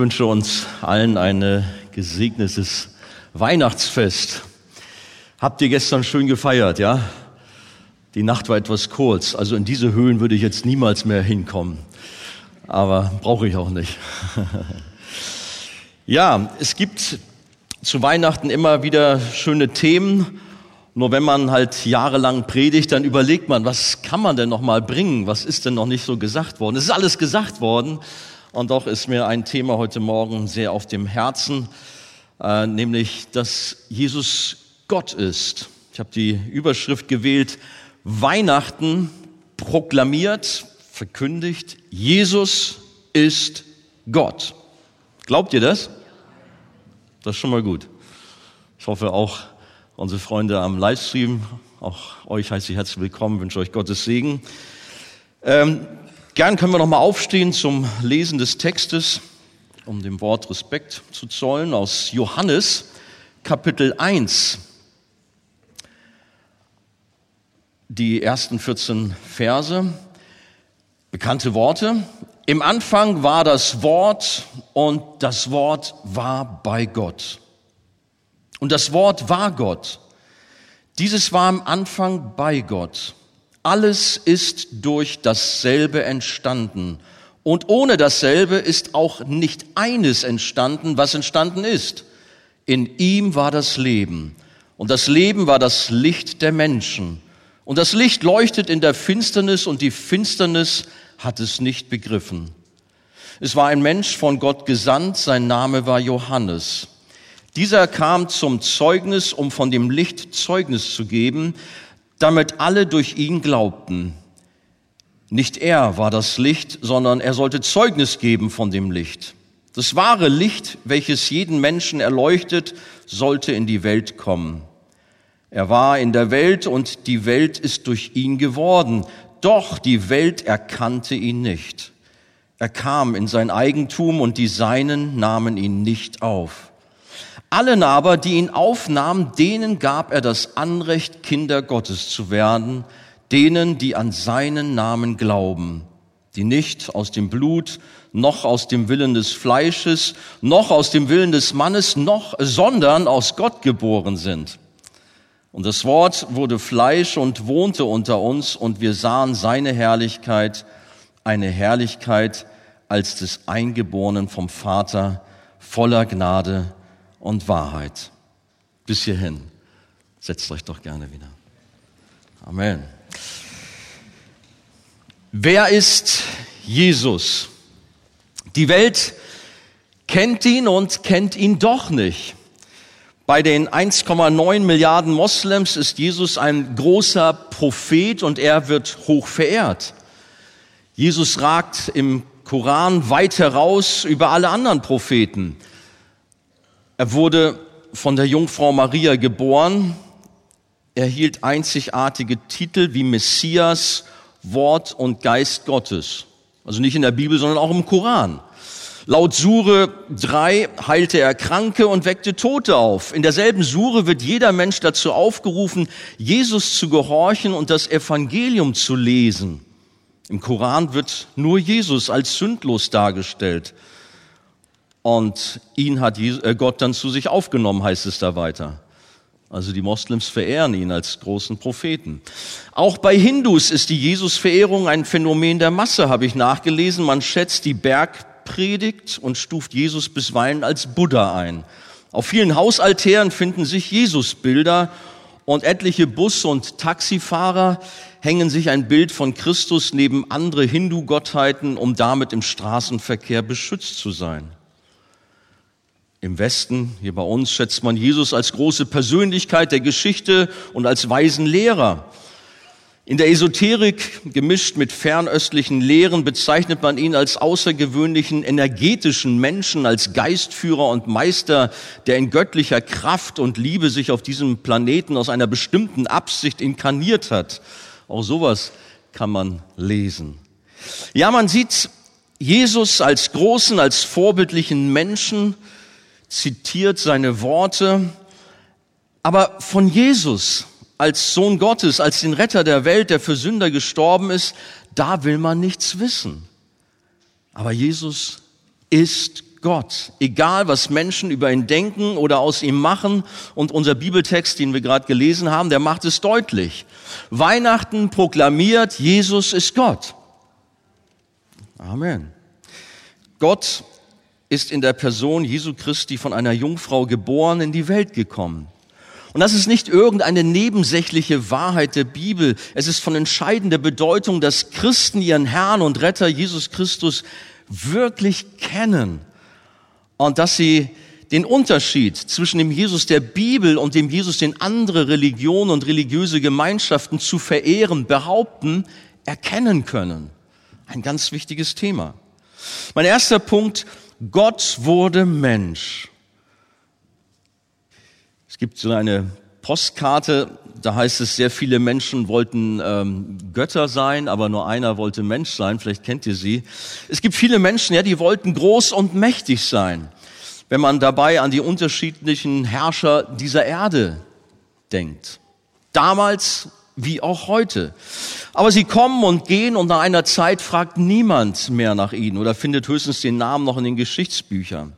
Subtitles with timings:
[0.00, 2.88] wünsche uns allen ein gesegnetes
[3.34, 4.40] Weihnachtsfest.
[5.38, 7.00] Habt ihr gestern schön gefeiert, ja?
[8.14, 11.76] Die Nacht war etwas kurz, also in diese Höhen würde ich jetzt niemals mehr hinkommen.
[12.66, 13.98] Aber brauche ich auch nicht.
[16.06, 17.18] ja, es gibt
[17.82, 20.40] zu Weihnachten immer wieder schöne Themen.
[20.94, 24.80] Nur wenn man halt jahrelang predigt, dann überlegt man, was kann man denn noch mal
[24.80, 25.26] bringen?
[25.26, 26.76] Was ist denn noch nicht so gesagt worden?
[26.76, 27.98] Es ist alles gesagt worden.
[28.52, 31.68] Und doch ist mir ein Thema heute Morgen sehr auf dem Herzen,
[32.40, 34.56] äh, nämlich, dass Jesus
[34.88, 35.68] Gott ist.
[35.92, 37.58] Ich habe die Überschrift gewählt,
[38.02, 39.08] Weihnachten
[39.56, 42.78] proklamiert, verkündigt, Jesus
[43.12, 43.62] ist
[44.10, 44.56] Gott.
[45.26, 45.88] Glaubt ihr das?
[47.22, 47.86] Das ist schon mal gut.
[48.80, 49.38] Ich hoffe auch
[49.94, 51.40] unsere Freunde am Livestream,
[51.78, 54.42] auch euch heiße ich herzlich willkommen, wünsche euch Gottes Segen.
[55.42, 55.86] Ähm,
[56.40, 59.20] Gern können wir noch mal aufstehen zum Lesen des Textes,
[59.84, 62.92] um dem Wort Respekt zu zollen, aus Johannes
[63.42, 64.58] Kapitel 1.
[67.90, 69.92] Die ersten 14 Verse,
[71.10, 72.04] bekannte Worte.
[72.46, 77.38] Im Anfang war das Wort und das Wort war bei Gott.
[78.60, 80.00] Und das Wort war Gott.
[80.98, 83.14] Dieses war am Anfang bei Gott.
[83.62, 86.98] Alles ist durch dasselbe entstanden.
[87.42, 92.04] Und ohne dasselbe ist auch nicht eines entstanden, was entstanden ist.
[92.66, 94.36] In ihm war das Leben.
[94.76, 97.20] Und das Leben war das Licht der Menschen.
[97.64, 100.84] Und das Licht leuchtet in der Finsternis und die Finsternis
[101.18, 102.50] hat es nicht begriffen.
[103.40, 106.88] Es war ein Mensch von Gott gesandt, sein Name war Johannes.
[107.56, 111.54] Dieser kam zum Zeugnis, um von dem Licht Zeugnis zu geben,
[112.20, 114.14] damit alle durch ihn glaubten.
[115.30, 119.34] Nicht er war das Licht, sondern er sollte Zeugnis geben von dem Licht.
[119.74, 122.74] Das wahre Licht, welches jeden Menschen erleuchtet,
[123.06, 124.62] sollte in die Welt kommen.
[125.50, 129.06] Er war in der Welt und die Welt ist durch ihn geworden,
[129.40, 131.92] doch die Welt erkannte ihn nicht.
[132.58, 136.69] Er kam in sein Eigentum und die Seinen nahmen ihn nicht auf.
[137.52, 142.84] Allen aber, die ihn aufnahmen, denen gab er das Anrecht, Kinder Gottes zu werden,
[143.32, 145.82] denen, die an seinen Namen glauben,
[146.36, 147.80] die nicht aus dem Blut,
[148.12, 153.34] noch aus dem Willen des Fleisches, noch aus dem Willen des Mannes, noch, sondern aus
[153.34, 154.60] Gott geboren sind.
[155.50, 160.66] Und das Wort wurde Fleisch und wohnte unter uns, und wir sahen seine Herrlichkeit,
[161.24, 162.46] eine Herrlichkeit
[162.88, 165.22] als des Eingeborenen vom Vater,
[165.58, 166.72] voller Gnade
[167.20, 168.10] und Wahrheit.
[168.86, 169.42] Bis hierhin.
[170.18, 171.28] Setzt euch doch gerne wieder.
[172.44, 172.82] Amen.
[175.30, 176.24] Wer ist
[176.66, 177.48] Jesus?
[178.56, 179.14] Die Welt
[180.08, 182.34] kennt ihn und kennt ihn doch nicht.
[183.26, 189.94] Bei den 1,9 Milliarden Moslems ist Jesus ein großer Prophet und er wird hoch verehrt.
[190.96, 195.56] Jesus ragt im Koran weit heraus über alle anderen Propheten.
[197.00, 197.58] Er wurde
[197.94, 199.96] von der Jungfrau Maria geboren,
[200.94, 204.04] er hielt einzigartige Titel wie Messias,
[204.42, 206.26] Wort und Geist Gottes.
[206.62, 208.40] Also nicht in der Bibel, sondern auch im Koran.
[209.06, 213.14] Laut Sure 3 heilte er Kranke und weckte Tote auf.
[213.14, 218.94] In derselben Sure wird jeder Mensch dazu aufgerufen, Jesus zu gehorchen und das Evangelium zu
[218.94, 219.64] lesen.
[220.28, 223.72] Im Koran wird nur Jesus als sündlos dargestellt.
[225.02, 228.80] Und ihn hat äh, Gott dann zu sich aufgenommen, heißt es da weiter.
[229.48, 232.20] Also die Moslems verehren ihn als großen Propheten.
[232.72, 237.04] Auch bei Hindus ist die Jesusverehrung ein Phänomen der Masse, habe ich nachgelesen.
[237.04, 241.64] Man schätzt die Bergpredigt und stuft Jesus bisweilen als Buddha ein.
[242.12, 244.92] Auf vielen Hausaltären finden sich Jesusbilder
[245.46, 247.80] und etliche Bus- und Taxifahrer
[248.20, 254.12] hängen sich ein Bild von Christus neben andere Hindu-Gottheiten, um damit im Straßenverkehr beschützt zu
[254.12, 254.50] sein.
[256.22, 261.08] Im Westen, hier bei uns, schätzt man Jesus als große Persönlichkeit der Geschichte und als
[261.08, 262.12] weisen Lehrer.
[263.06, 270.12] In der Esoterik, gemischt mit fernöstlichen Lehren, bezeichnet man ihn als außergewöhnlichen energetischen Menschen, als
[270.12, 271.72] Geistführer und Meister,
[272.06, 277.30] der in göttlicher Kraft und Liebe sich auf diesem Planeten aus einer bestimmten Absicht inkarniert
[277.30, 277.62] hat.
[278.08, 278.72] Auch sowas
[279.12, 280.36] kann man lesen.
[281.14, 281.88] Ja, man sieht
[282.38, 285.54] Jesus als großen, als vorbildlichen Menschen,
[286.30, 288.08] zitiert seine Worte,
[289.22, 290.64] aber von Jesus
[290.96, 294.54] als Sohn Gottes, als den Retter der Welt, der für Sünder gestorben ist,
[294.94, 296.48] da will man nichts wissen.
[297.52, 298.42] Aber Jesus
[298.90, 300.12] ist Gott.
[300.20, 303.24] Egal, was Menschen über ihn denken oder aus ihm machen.
[303.54, 306.86] Und unser Bibeltext, den wir gerade gelesen haben, der macht es deutlich.
[307.30, 310.14] Weihnachten proklamiert, Jesus ist Gott.
[311.78, 312.32] Amen.
[313.38, 313.84] Gott
[314.50, 318.66] ist in der Person Jesu Christi von einer Jungfrau geboren in die Welt gekommen.
[319.32, 322.56] Und das ist nicht irgendeine nebensächliche Wahrheit der Bibel.
[322.74, 327.22] Es ist von entscheidender Bedeutung, dass Christen ihren Herrn und Retter Jesus Christus
[327.68, 329.20] wirklich kennen
[330.16, 330.90] und dass sie
[331.30, 336.40] den Unterschied zwischen dem Jesus der Bibel und dem Jesus, den andere Religionen und religiöse
[336.40, 338.84] Gemeinschaften zu verehren, behaupten,
[339.26, 340.30] erkennen können.
[340.86, 342.14] Ein ganz wichtiges Thema.
[342.96, 343.86] Mein erster Punkt,
[344.28, 346.08] Gott wurde Mensch.
[348.46, 349.30] Es gibt so eine
[349.62, 355.22] Postkarte, da heißt es, sehr viele Menschen wollten ähm, Götter sein, aber nur einer wollte
[355.22, 355.78] Mensch sein.
[355.78, 356.64] Vielleicht kennt ihr sie.
[357.08, 360.08] Es gibt viele Menschen, ja, die wollten groß und mächtig sein.
[360.68, 364.20] Wenn man dabei an die unterschiedlichen Herrscher dieser Erde
[364.92, 365.40] denkt.
[365.92, 367.94] Damals wie auch heute.
[368.52, 372.54] Aber sie kommen und gehen und nach einer Zeit fragt niemand mehr nach ihnen oder
[372.54, 374.92] findet höchstens den Namen noch in den Geschichtsbüchern.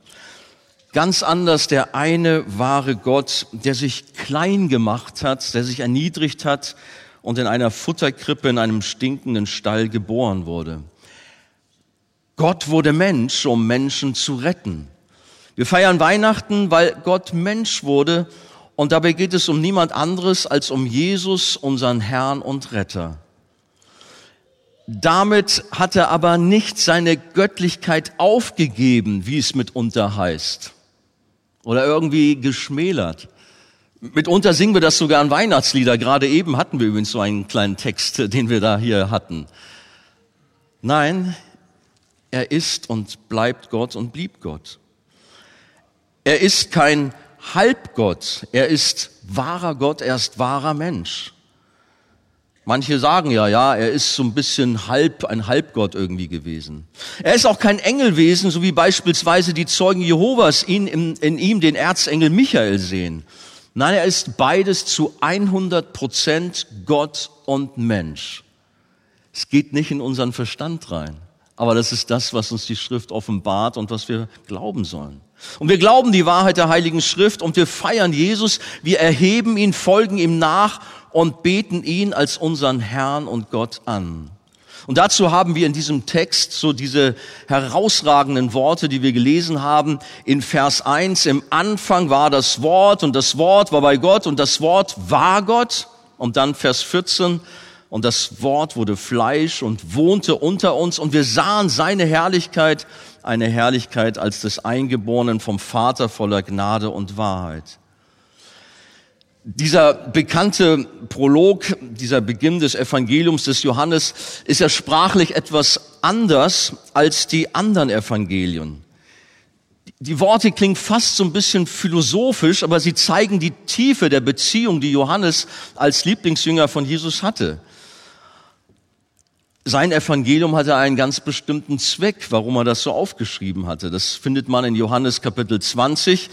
[0.92, 6.76] Ganz anders der eine wahre Gott, der sich klein gemacht hat, der sich erniedrigt hat
[7.22, 10.82] und in einer Futterkrippe in einem stinkenden Stall geboren wurde.
[12.36, 14.88] Gott wurde Mensch, um Menschen zu retten.
[15.54, 18.26] Wir feiern Weihnachten, weil Gott Mensch wurde
[18.82, 23.16] und dabei geht es um niemand anderes als um Jesus, unseren Herrn und Retter.
[24.88, 30.72] Damit hat er aber nicht seine Göttlichkeit aufgegeben, wie es mitunter heißt
[31.62, 33.28] oder irgendwie geschmälert.
[34.00, 35.96] Mitunter singen wir das sogar an Weihnachtslieder.
[35.96, 39.46] Gerade eben hatten wir übrigens so einen kleinen Text, den wir da hier hatten.
[40.80, 41.36] Nein,
[42.32, 44.80] er ist und bleibt Gott und blieb Gott.
[46.24, 47.14] Er ist kein
[47.54, 51.32] Halbgott, er ist wahrer Gott, er ist wahrer Mensch.
[52.64, 56.86] Manche sagen ja, ja, er ist so ein bisschen halb, ein Halbgott irgendwie gewesen.
[57.22, 61.60] Er ist auch kein Engelwesen, so wie beispielsweise die Zeugen Jehovas ihn in, in ihm
[61.60, 63.24] den Erzengel Michael sehen.
[63.74, 68.44] Nein, er ist beides zu 100 Prozent Gott und Mensch.
[69.32, 71.16] Es geht nicht in unseren Verstand rein.
[71.56, 75.20] Aber das ist das, was uns die Schrift offenbart und was wir glauben sollen.
[75.58, 78.60] Und wir glauben die Wahrheit der Heiligen Schrift und wir feiern Jesus.
[78.82, 80.80] Wir erheben ihn, folgen ihm nach
[81.10, 84.30] und beten ihn als unseren Herrn und Gott an.
[84.86, 87.14] Und dazu haben wir in diesem Text so diese
[87.46, 90.00] herausragenden Worte, die wir gelesen haben.
[90.24, 94.40] In Vers 1, im Anfang war das Wort und das Wort war bei Gott und
[94.40, 95.86] das Wort war Gott.
[96.18, 97.40] Und dann Vers 14,
[97.92, 102.86] und das Wort wurde Fleisch und wohnte unter uns und wir sahen seine Herrlichkeit,
[103.22, 107.78] eine Herrlichkeit als des Eingeborenen vom Vater voller Gnade und Wahrheit.
[109.44, 114.14] Dieser bekannte Prolog, dieser Beginn des Evangeliums des Johannes
[114.44, 118.84] ist ja sprachlich etwas anders als die anderen Evangelien.
[119.98, 124.80] Die Worte klingen fast so ein bisschen philosophisch, aber sie zeigen die Tiefe der Beziehung,
[124.80, 127.60] die Johannes als Lieblingsjünger von Jesus hatte.
[129.64, 133.90] Sein Evangelium hatte einen ganz bestimmten Zweck, warum er das so aufgeschrieben hatte.
[133.90, 136.30] Das findet man in Johannes Kapitel 20,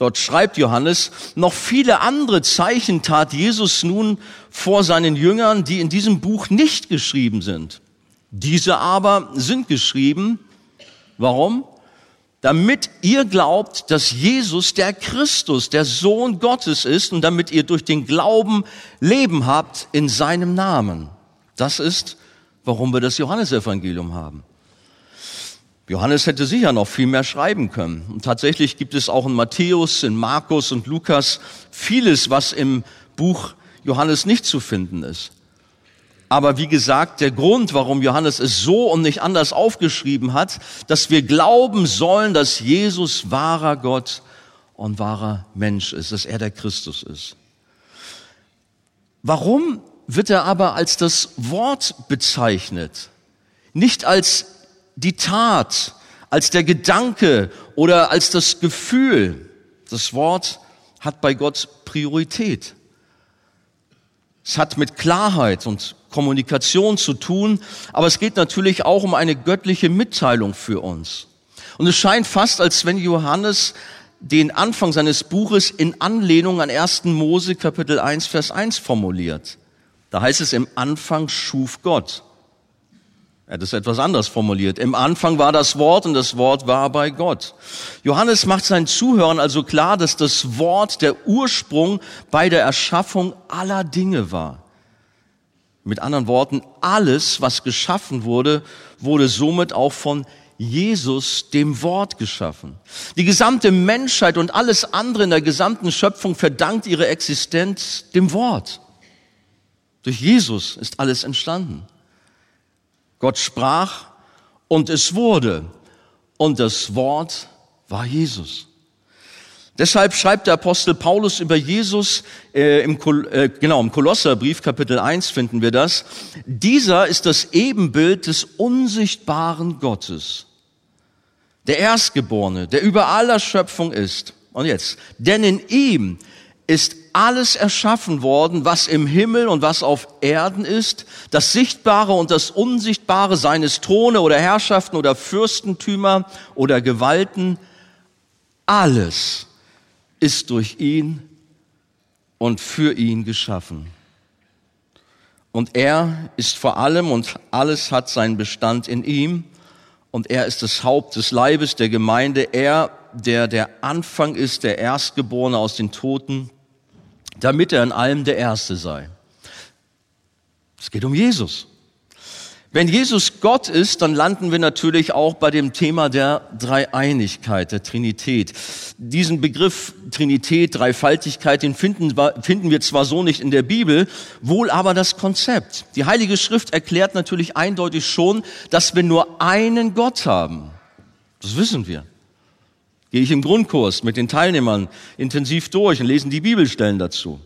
[0.00, 4.16] Dort schreibt Johannes, noch viele andere Zeichen tat Jesus nun
[4.48, 7.82] vor seinen Jüngern, die in diesem Buch nicht geschrieben sind.
[8.30, 10.38] Diese aber sind geschrieben.
[11.18, 11.64] Warum?
[12.40, 17.84] Damit ihr glaubt, dass Jesus der Christus, der Sohn Gottes ist und damit ihr durch
[17.84, 18.64] den Glauben
[19.00, 21.10] Leben habt in seinem Namen.
[21.56, 22.16] Das ist,
[22.64, 24.44] warum wir das Johannesevangelium haben.
[25.88, 28.06] Johannes hätte sicher noch viel mehr schreiben können.
[28.08, 31.40] Und tatsächlich gibt es auch in Matthäus, in Markus und Lukas
[31.72, 32.84] vieles, was im
[33.16, 35.32] Buch Johannes nicht zu finden ist.
[36.28, 41.10] Aber wie gesagt, der Grund, warum Johannes es so und nicht anders aufgeschrieben hat, dass
[41.10, 44.22] wir glauben sollen, dass Jesus wahrer Gott
[44.74, 47.34] und wahrer Mensch ist, dass er der Christus ist.
[49.24, 49.82] Warum
[50.16, 53.10] wird er aber als das Wort bezeichnet?
[53.72, 54.46] Nicht als
[54.96, 55.94] die Tat,
[56.30, 59.50] als der Gedanke oder als das Gefühl.
[59.88, 60.60] Das Wort
[61.00, 62.74] hat bei Gott Priorität.
[64.44, 67.60] Es hat mit Klarheit und Kommunikation zu tun,
[67.92, 71.28] aber es geht natürlich auch um eine göttliche Mitteilung für uns.
[71.78, 73.74] Und es scheint fast, als wenn Johannes
[74.18, 77.04] den Anfang seines Buches in Anlehnung an 1.
[77.04, 79.56] Mose Kapitel 1, Vers 1 formuliert.
[80.10, 82.22] Da heißt es, im Anfang schuf Gott.
[83.46, 84.78] Er hat es etwas anders formuliert.
[84.78, 87.54] Im Anfang war das Wort und das Wort war bei Gott.
[88.04, 92.00] Johannes macht seinen Zuhörern also klar, dass das Wort der Ursprung
[92.30, 94.62] bei der Erschaffung aller Dinge war.
[95.82, 98.62] Mit anderen Worten, alles, was geschaffen wurde,
[98.98, 100.26] wurde somit auch von
[100.58, 102.76] Jesus, dem Wort, geschaffen.
[103.16, 108.80] Die gesamte Menschheit und alles andere in der gesamten Schöpfung verdankt ihre Existenz dem Wort.
[110.02, 111.86] Durch Jesus ist alles entstanden.
[113.18, 114.06] Gott sprach
[114.68, 115.64] und es wurde.
[116.38, 117.48] Und das Wort
[117.88, 118.66] war Jesus.
[119.80, 122.22] Deshalb schreibt der Apostel Paulus über Jesus
[122.54, 122.98] äh, im,
[123.30, 126.04] äh, genau im Kolosserbrief Kapitel 1 finden wir das.
[126.44, 130.46] Dieser ist das Ebenbild des unsichtbaren Gottes,
[131.66, 134.34] der Erstgeborene, der über aller Schöpfung ist.
[134.52, 136.18] Und jetzt, denn in ihm
[136.66, 142.30] ist alles erschaffen worden, was im Himmel und was auf Erden ist, das Sichtbare und
[142.30, 147.58] das Unsichtbare, seines Throne oder Herrschaften oder Fürstentümer oder Gewalten,
[148.66, 149.46] alles
[150.20, 151.28] ist durch ihn
[152.38, 153.86] und für ihn geschaffen.
[155.52, 159.44] Und er ist vor allem und alles hat seinen Bestand in ihm.
[160.10, 164.78] Und er ist das Haupt des Leibes der Gemeinde, er, der der Anfang ist, der
[164.78, 166.50] Erstgeborene aus den Toten,
[167.44, 169.08] damit er in allem der Erste sei.
[170.78, 171.66] Es geht um Jesus.
[172.72, 177.82] Wenn Jesus Gott ist, dann landen wir natürlich auch bei dem Thema der Dreieinigkeit, der
[177.82, 178.52] Trinität.
[178.96, 184.06] Diesen Begriff Trinität, Dreifaltigkeit, den finden, finden wir zwar so nicht in der Bibel,
[184.40, 185.86] wohl aber das Konzept.
[185.96, 190.70] Die Heilige Schrift erklärt natürlich eindeutig schon, dass wir nur einen Gott haben.
[191.42, 192.04] Das wissen wir
[193.10, 197.40] gehe ich im Grundkurs mit den Teilnehmern intensiv durch und lesen die Bibelstellen dazu.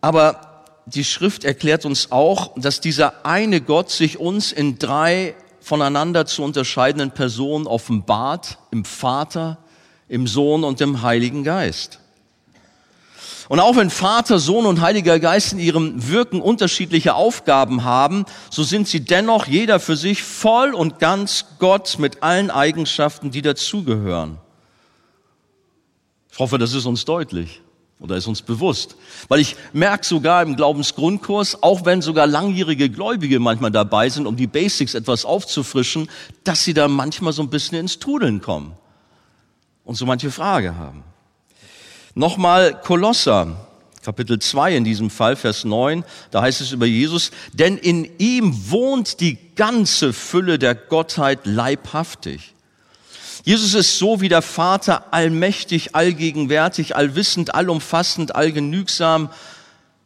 [0.00, 6.26] Aber die Schrift erklärt uns auch, dass dieser eine Gott sich uns in drei voneinander
[6.26, 9.58] zu unterscheidenden Personen offenbart, im Vater,
[10.08, 12.00] im Sohn und im Heiligen Geist.
[13.50, 18.62] Und auch wenn Vater, Sohn und Heiliger Geist in ihrem Wirken unterschiedliche Aufgaben haben, so
[18.62, 24.38] sind sie dennoch jeder für sich voll und ganz Gott mit allen Eigenschaften, die dazugehören.
[26.30, 27.60] Ich hoffe, das ist uns deutlich
[27.98, 28.94] oder ist uns bewusst.
[29.26, 34.36] Weil ich merke sogar im Glaubensgrundkurs, auch wenn sogar langjährige Gläubige manchmal dabei sind, um
[34.36, 36.08] die Basics etwas aufzufrischen,
[36.44, 38.74] dass sie da manchmal so ein bisschen ins Tudeln kommen
[39.82, 41.02] und so manche Frage haben.
[42.14, 43.68] Nochmal Kolosser,
[44.02, 48.70] Kapitel 2 in diesem Fall, Vers 9, da heißt es über Jesus, denn in ihm
[48.70, 52.54] wohnt die ganze Fülle der Gottheit leibhaftig.
[53.44, 59.30] Jesus ist so wie der Vater allmächtig, allgegenwärtig, allwissend, allumfassend, allgenügsam.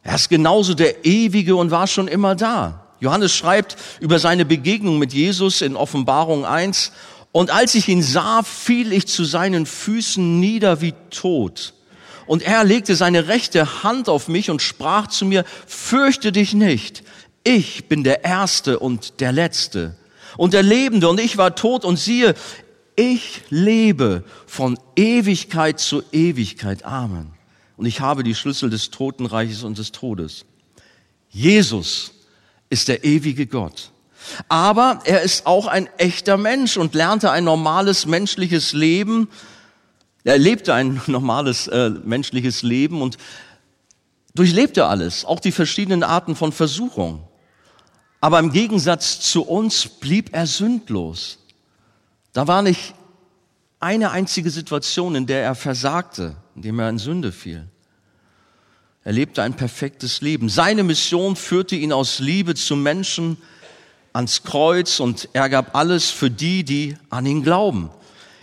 [0.03, 2.85] Er ist genauso der Ewige und war schon immer da.
[2.99, 6.91] Johannes schreibt über seine Begegnung mit Jesus in Offenbarung 1,
[7.31, 11.74] und als ich ihn sah, fiel ich zu seinen Füßen nieder wie tot.
[12.27, 17.03] Und er legte seine rechte Hand auf mich und sprach zu mir, fürchte dich nicht,
[17.43, 19.95] ich bin der Erste und der Letzte
[20.37, 22.33] und der Lebende und ich war tot und siehe,
[22.95, 26.85] ich lebe von Ewigkeit zu Ewigkeit.
[26.85, 27.31] Amen.
[27.77, 30.45] Und ich habe die Schlüssel des Totenreiches und des Todes.
[31.29, 32.11] Jesus
[32.69, 33.91] ist der ewige Gott.
[34.47, 39.27] Aber er ist auch ein echter Mensch und lernte ein normales menschliches Leben
[40.25, 43.17] er lebte ein normales äh, menschliches Leben und
[44.33, 47.25] durchlebte alles, auch die verschiedenen Arten von Versuchung.
[48.19, 51.37] Aber im Gegensatz zu uns blieb er sündlos.
[52.33, 52.95] Da war nicht
[53.79, 57.67] eine einzige Situation, in der er versagte, in dem er in Sünde fiel.
[59.03, 60.49] Er lebte ein perfektes Leben.
[60.49, 63.37] Seine Mission führte ihn aus Liebe zu Menschen
[64.11, 67.91] ans Kreuz und er gab alles für die, die an ihn glauben.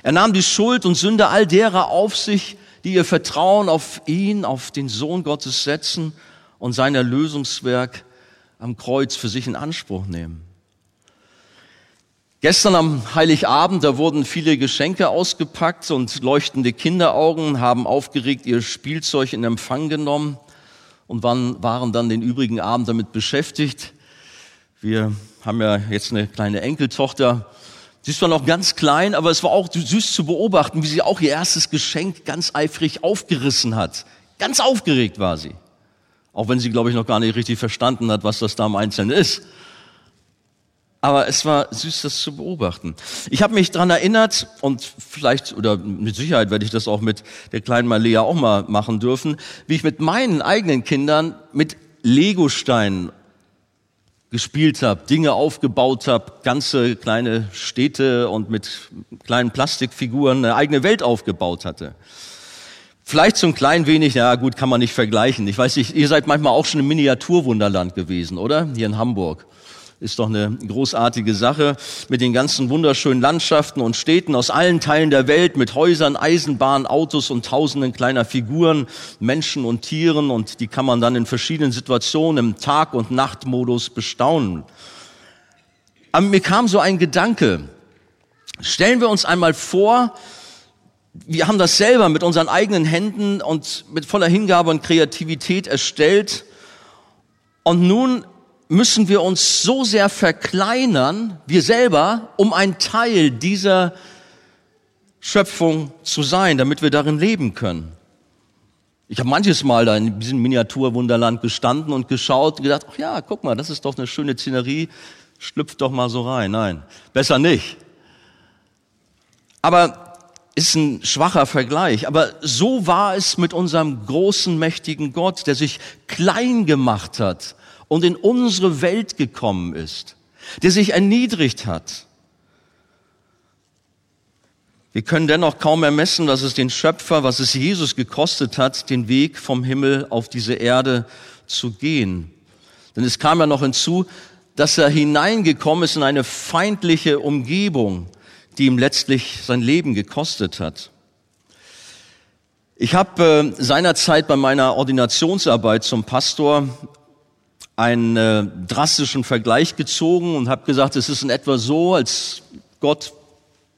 [0.03, 4.45] Er nahm die Schuld und Sünde all derer auf sich, die ihr Vertrauen auf ihn,
[4.45, 6.13] auf den Sohn Gottes setzen
[6.59, 8.05] und sein Erlösungswerk
[8.59, 10.43] am Kreuz für sich in Anspruch nehmen.
[12.41, 19.33] Gestern am Heiligabend, da wurden viele Geschenke ausgepackt und leuchtende Kinderaugen haben aufgeregt ihr Spielzeug
[19.33, 20.39] in Empfang genommen
[21.07, 23.93] und waren dann den übrigen Abend damit beschäftigt.
[24.81, 25.13] Wir
[25.45, 27.47] haben ja jetzt eine kleine Enkeltochter
[28.03, 31.03] Sie ist zwar noch ganz klein, aber es war auch süß zu beobachten, wie sie
[31.03, 34.07] auch ihr erstes Geschenk ganz eifrig aufgerissen hat.
[34.41, 35.55] Ganz aufgeregt war sie.
[36.33, 38.75] Auch wenn sie, glaube ich, noch gar nicht richtig verstanden hat, was das da im
[38.75, 39.43] Einzelnen ist.
[41.01, 42.97] Aber es war süß, das zu beobachten.
[43.31, 47.23] Ich habe mich dran erinnert und vielleicht oder mit Sicherheit werde ich das auch mit
[47.53, 49.37] der kleinen Malea auch mal machen dürfen,
[49.69, 53.13] wie ich mit meinen eigenen Kindern mit Legosteinen
[54.33, 58.91] gespielt habe, Dinge aufgebaut habe, ganze kleine Städte und mit
[59.25, 61.95] kleinen Plastikfiguren eine eigene Welt aufgebaut hatte.
[63.05, 65.47] Vielleicht so ein klein wenig, ja gut, kann man nicht vergleichen.
[65.49, 68.69] Ich weiß nicht, ihr seid manchmal auch schon im Miniaturwunderland gewesen, oder?
[68.75, 69.45] Hier in Hamburg.
[70.03, 71.77] Ist doch eine großartige Sache
[72.09, 76.89] mit den ganzen wunderschönen Landschaften und Städten aus allen Teilen der Welt, mit Häusern, Eisenbahnen,
[76.89, 78.89] Autos und tausenden kleiner Figuren,
[79.21, 83.91] Menschen und Tieren und die kann man dann in verschiedenen Situationen im Tag- und Nachtmodus
[83.91, 84.65] bestaunen.
[86.11, 87.69] Aber mir kam so ein Gedanke.
[88.61, 90.15] Stellen wir uns einmal vor,
[91.15, 96.45] wir haben das selber mit unseren eigenen Händen und mit voller Hingabe und Kreativität erstellt.
[97.63, 98.25] Und nun
[98.73, 103.93] müssen wir uns so sehr verkleinern, wir selber, um ein Teil dieser
[105.21, 107.93] Schöpfung zu sein, damit wir darin leben können.
[109.09, 113.21] Ich habe manches Mal da in diesem Miniaturwunderland gestanden und geschaut und gedacht, ach ja,
[113.21, 114.89] guck mal, das ist doch eine schöne Szenerie,
[115.39, 116.53] schlüpft doch mal so rein.
[116.53, 117.77] Nein, besser nicht.
[119.61, 120.17] Aber
[120.55, 125.79] ist ein schwacher Vergleich, aber so war es mit unserem großen, mächtigen Gott, der sich
[126.07, 127.55] klein gemacht hat
[127.89, 130.17] und in unsere Welt gekommen ist,
[130.63, 132.07] der sich erniedrigt hat.
[134.93, 139.09] Wir können dennoch kaum ermessen, was es den Schöpfer, was es Jesus gekostet hat, den
[139.09, 141.07] Weg vom Himmel auf diese Erde
[141.47, 142.31] zu gehen.
[142.95, 144.05] Denn es kam ja noch hinzu,
[144.55, 148.09] dass er hineingekommen ist in eine feindliche Umgebung,
[148.59, 150.91] die ihm letztlich sein Leben gekostet hat.
[152.77, 156.69] Ich habe äh, seinerzeit bei meiner Ordinationsarbeit zum Pastor
[157.77, 162.43] einen äh, drastischen Vergleich gezogen und habe gesagt, es ist in etwa so, als
[162.81, 163.13] Gott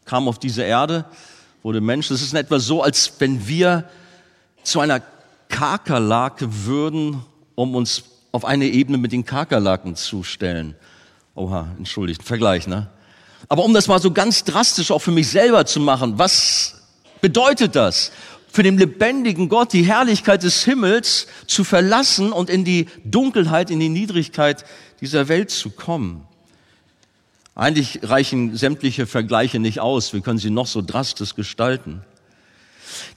[0.04, 1.04] kam auf diese Erde,
[1.62, 3.84] wurde Mensch, es ist in etwa so, als wenn wir
[4.62, 5.00] zu einer
[5.48, 7.22] Kakerlake würden,
[7.54, 10.74] um uns auf eine Ebene mit den Kakerlaken zu stellen.
[11.34, 12.88] Oha, entschuldigt, Vergleich, ne?
[13.48, 16.82] Aber um das mal so ganz drastisch auch für mich selber zu machen, was
[17.20, 18.10] bedeutet das?
[18.54, 23.81] Für den lebendigen Gott die Herrlichkeit des Himmels zu verlassen und in die Dunkelheit, in
[23.81, 24.64] die Niedrigkeit
[25.00, 26.24] dieser Welt zu kommen.
[27.57, 30.12] Eigentlich reichen sämtliche Vergleiche nicht aus.
[30.12, 32.02] Wir können sie noch so drastisch gestalten.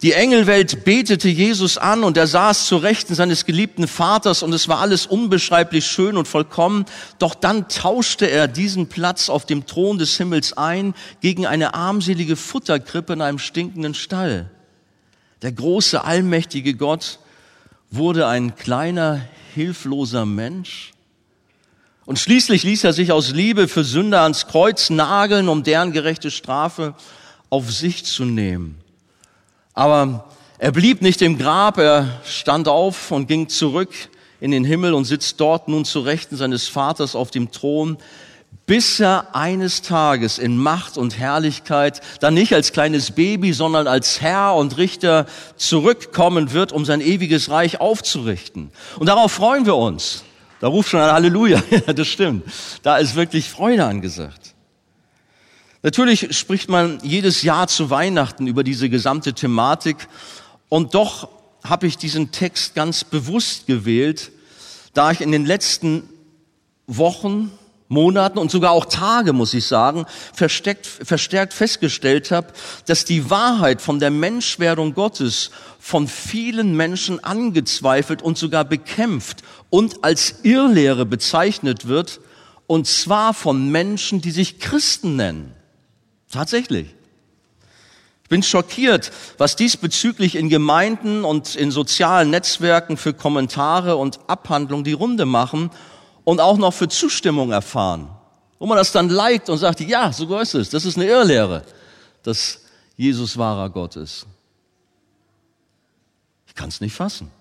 [0.01, 4.67] Die Engelwelt betete Jesus an und er saß zur Rechten seines geliebten Vaters und es
[4.67, 6.85] war alles unbeschreiblich schön und vollkommen.
[7.19, 12.35] Doch dann tauschte er diesen Platz auf dem Thron des Himmels ein gegen eine armselige
[12.35, 14.49] Futterkrippe in einem stinkenden Stall.
[15.43, 17.19] Der große, allmächtige Gott
[17.91, 19.21] wurde ein kleiner,
[19.53, 20.93] hilfloser Mensch.
[22.05, 26.31] Und schließlich ließ er sich aus Liebe für Sünder ans Kreuz nageln, um deren gerechte
[26.31, 26.95] Strafe
[27.49, 28.79] auf sich zu nehmen.
[29.73, 30.25] Aber
[30.57, 33.91] er blieb nicht im Grab, er stand auf und ging zurück
[34.39, 37.97] in den Himmel und sitzt dort nun zu Rechten seines Vaters auf dem Thron
[38.67, 44.21] bis er eines Tages in Macht und Herrlichkeit, dann nicht als kleines Baby, sondern als
[44.21, 45.25] Herr und Richter
[45.55, 48.69] zurückkommen wird, um sein ewiges Reich aufzurichten.
[48.99, 50.25] Und darauf freuen wir uns.
[50.59, 51.63] Da ruft schon ein Halleluja.
[51.87, 52.43] Ja, das stimmt.
[52.83, 54.53] Da ist wirklich Freude angesagt.
[55.81, 60.09] Natürlich spricht man jedes Jahr zu Weihnachten über diese gesamte Thematik.
[60.67, 61.29] Und doch
[61.63, 64.31] habe ich diesen Text ganz bewusst gewählt,
[64.93, 66.09] da ich in den letzten
[66.87, 67.51] Wochen
[67.89, 72.47] Monaten und sogar auch Tage, muss ich sagen, versteckt, verstärkt festgestellt habe,
[72.85, 80.03] dass die Wahrheit von der Menschwerdung Gottes von vielen Menschen angezweifelt und sogar bekämpft und
[80.03, 82.19] als Irrlehre bezeichnet wird,
[82.67, 85.53] und zwar von Menschen, die sich Christen nennen.
[86.29, 86.93] Tatsächlich.
[88.23, 94.83] Ich bin schockiert, was diesbezüglich in Gemeinden und in sozialen Netzwerken für Kommentare und Abhandlungen
[94.83, 95.71] die Runde machen
[96.27, 98.09] und auch noch für Zustimmung erfahren.
[98.59, 100.69] Wo man das dann liked und sagt, ja, so ist es.
[100.69, 101.63] Das ist eine Irrlehre,
[102.21, 102.59] dass
[102.97, 104.25] Jesus wahrer Gott ist.
[106.45, 107.31] Ich kann es nicht fassen.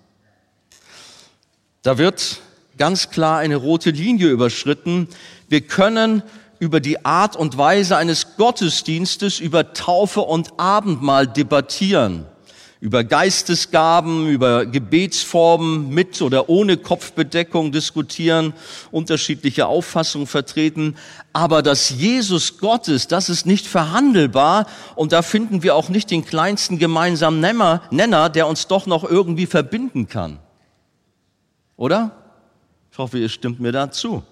[1.81, 2.39] Da wird
[2.77, 5.09] ganz klar eine rote Linie überschritten.
[5.49, 6.23] Wir können
[6.59, 12.25] über die Art und Weise eines Gottesdienstes, über Taufe und Abendmahl debattieren
[12.79, 18.53] über Geistesgaben, über Gebetsformen mit oder ohne Kopfbedeckung diskutieren,
[18.91, 20.95] unterschiedliche Auffassungen vertreten.
[21.33, 26.25] Aber das Jesus Gottes, das ist nicht verhandelbar und da finden wir auch nicht den
[26.25, 30.39] kleinsten gemeinsamen Nenner, der uns doch noch irgendwie verbinden kann.
[31.77, 32.11] Oder?
[32.91, 34.23] Ich hoffe, ihr stimmt mir dazu.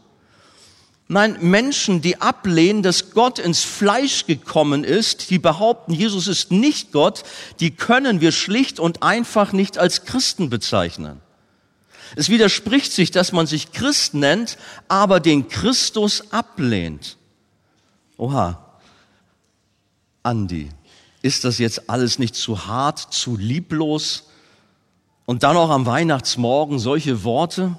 [1.08, 6.91] Nein, Menschen, die ablehnen, dass Gott ins Fleisch gekommen ist, die behaupten, Jesus ist nicht
[6.91, 7.24] Gott,
[7.60, 11.22] die können wir schlicht und einfach nicht als Christen bezeichnen.
[12.15, 17.18] Es widerspricht sich, dass man sich Christ nennt, aber den Christus ablehnt.
[18.18, 18.62] Oha.
[20.24, 20.70] Andi,
[21.22, 24.24] ist das jetzt alles nicht zu hart, zu lieblos?
[25.26, 27.78] Und dann auch am Weihnachtsmorgen solche Worte?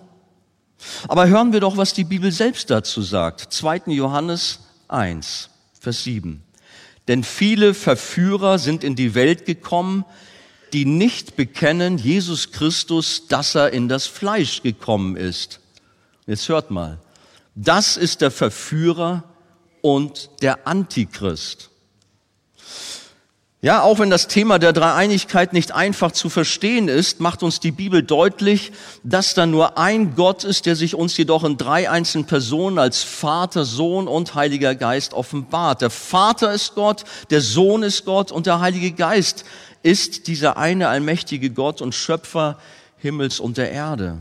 [1.09, 3.53] Aber hören wir doch, was die Bibel selbst dazu sagt.
[3.53, 3.83] 2.
[3.87, 6.43] Johannes 1, Vers 7.
[7.09, 10.05] Denn viele Verführer sind in die Welt gekommen,
[10.73, 15.61] die nicht bekennen, Jesus Christus, dass er in das Fleisch gekommen ist.
[16.27, 16.99] Jetzt hört mal.
[17.55, 19.25] Das ist der Verführer
[19.81, 21.71] und der Antichrist.
[23.67, 27.73] Ja, auch wenn das Thema der Dreieinigkeit nicht einfach zu verstehen ist, macht uns die
[27.73, 28.71] Bibel deutlich,
[29.03, 33.03] dass da nur ein Gott ist, der sich uns jedoch in drei einzelnen Personen als
[33.03, 35.81] Vater, Sohn und Heiliger Geist offenbart.
[35.81, 39.45] Der Vater ist Gott, der Sohn ist Gott und der Heilige Geist
[39.83, 42.59] ist dieser eine allmächtige Gott und Schöpfer
[42.99, 44.19] Himmels und der Erde.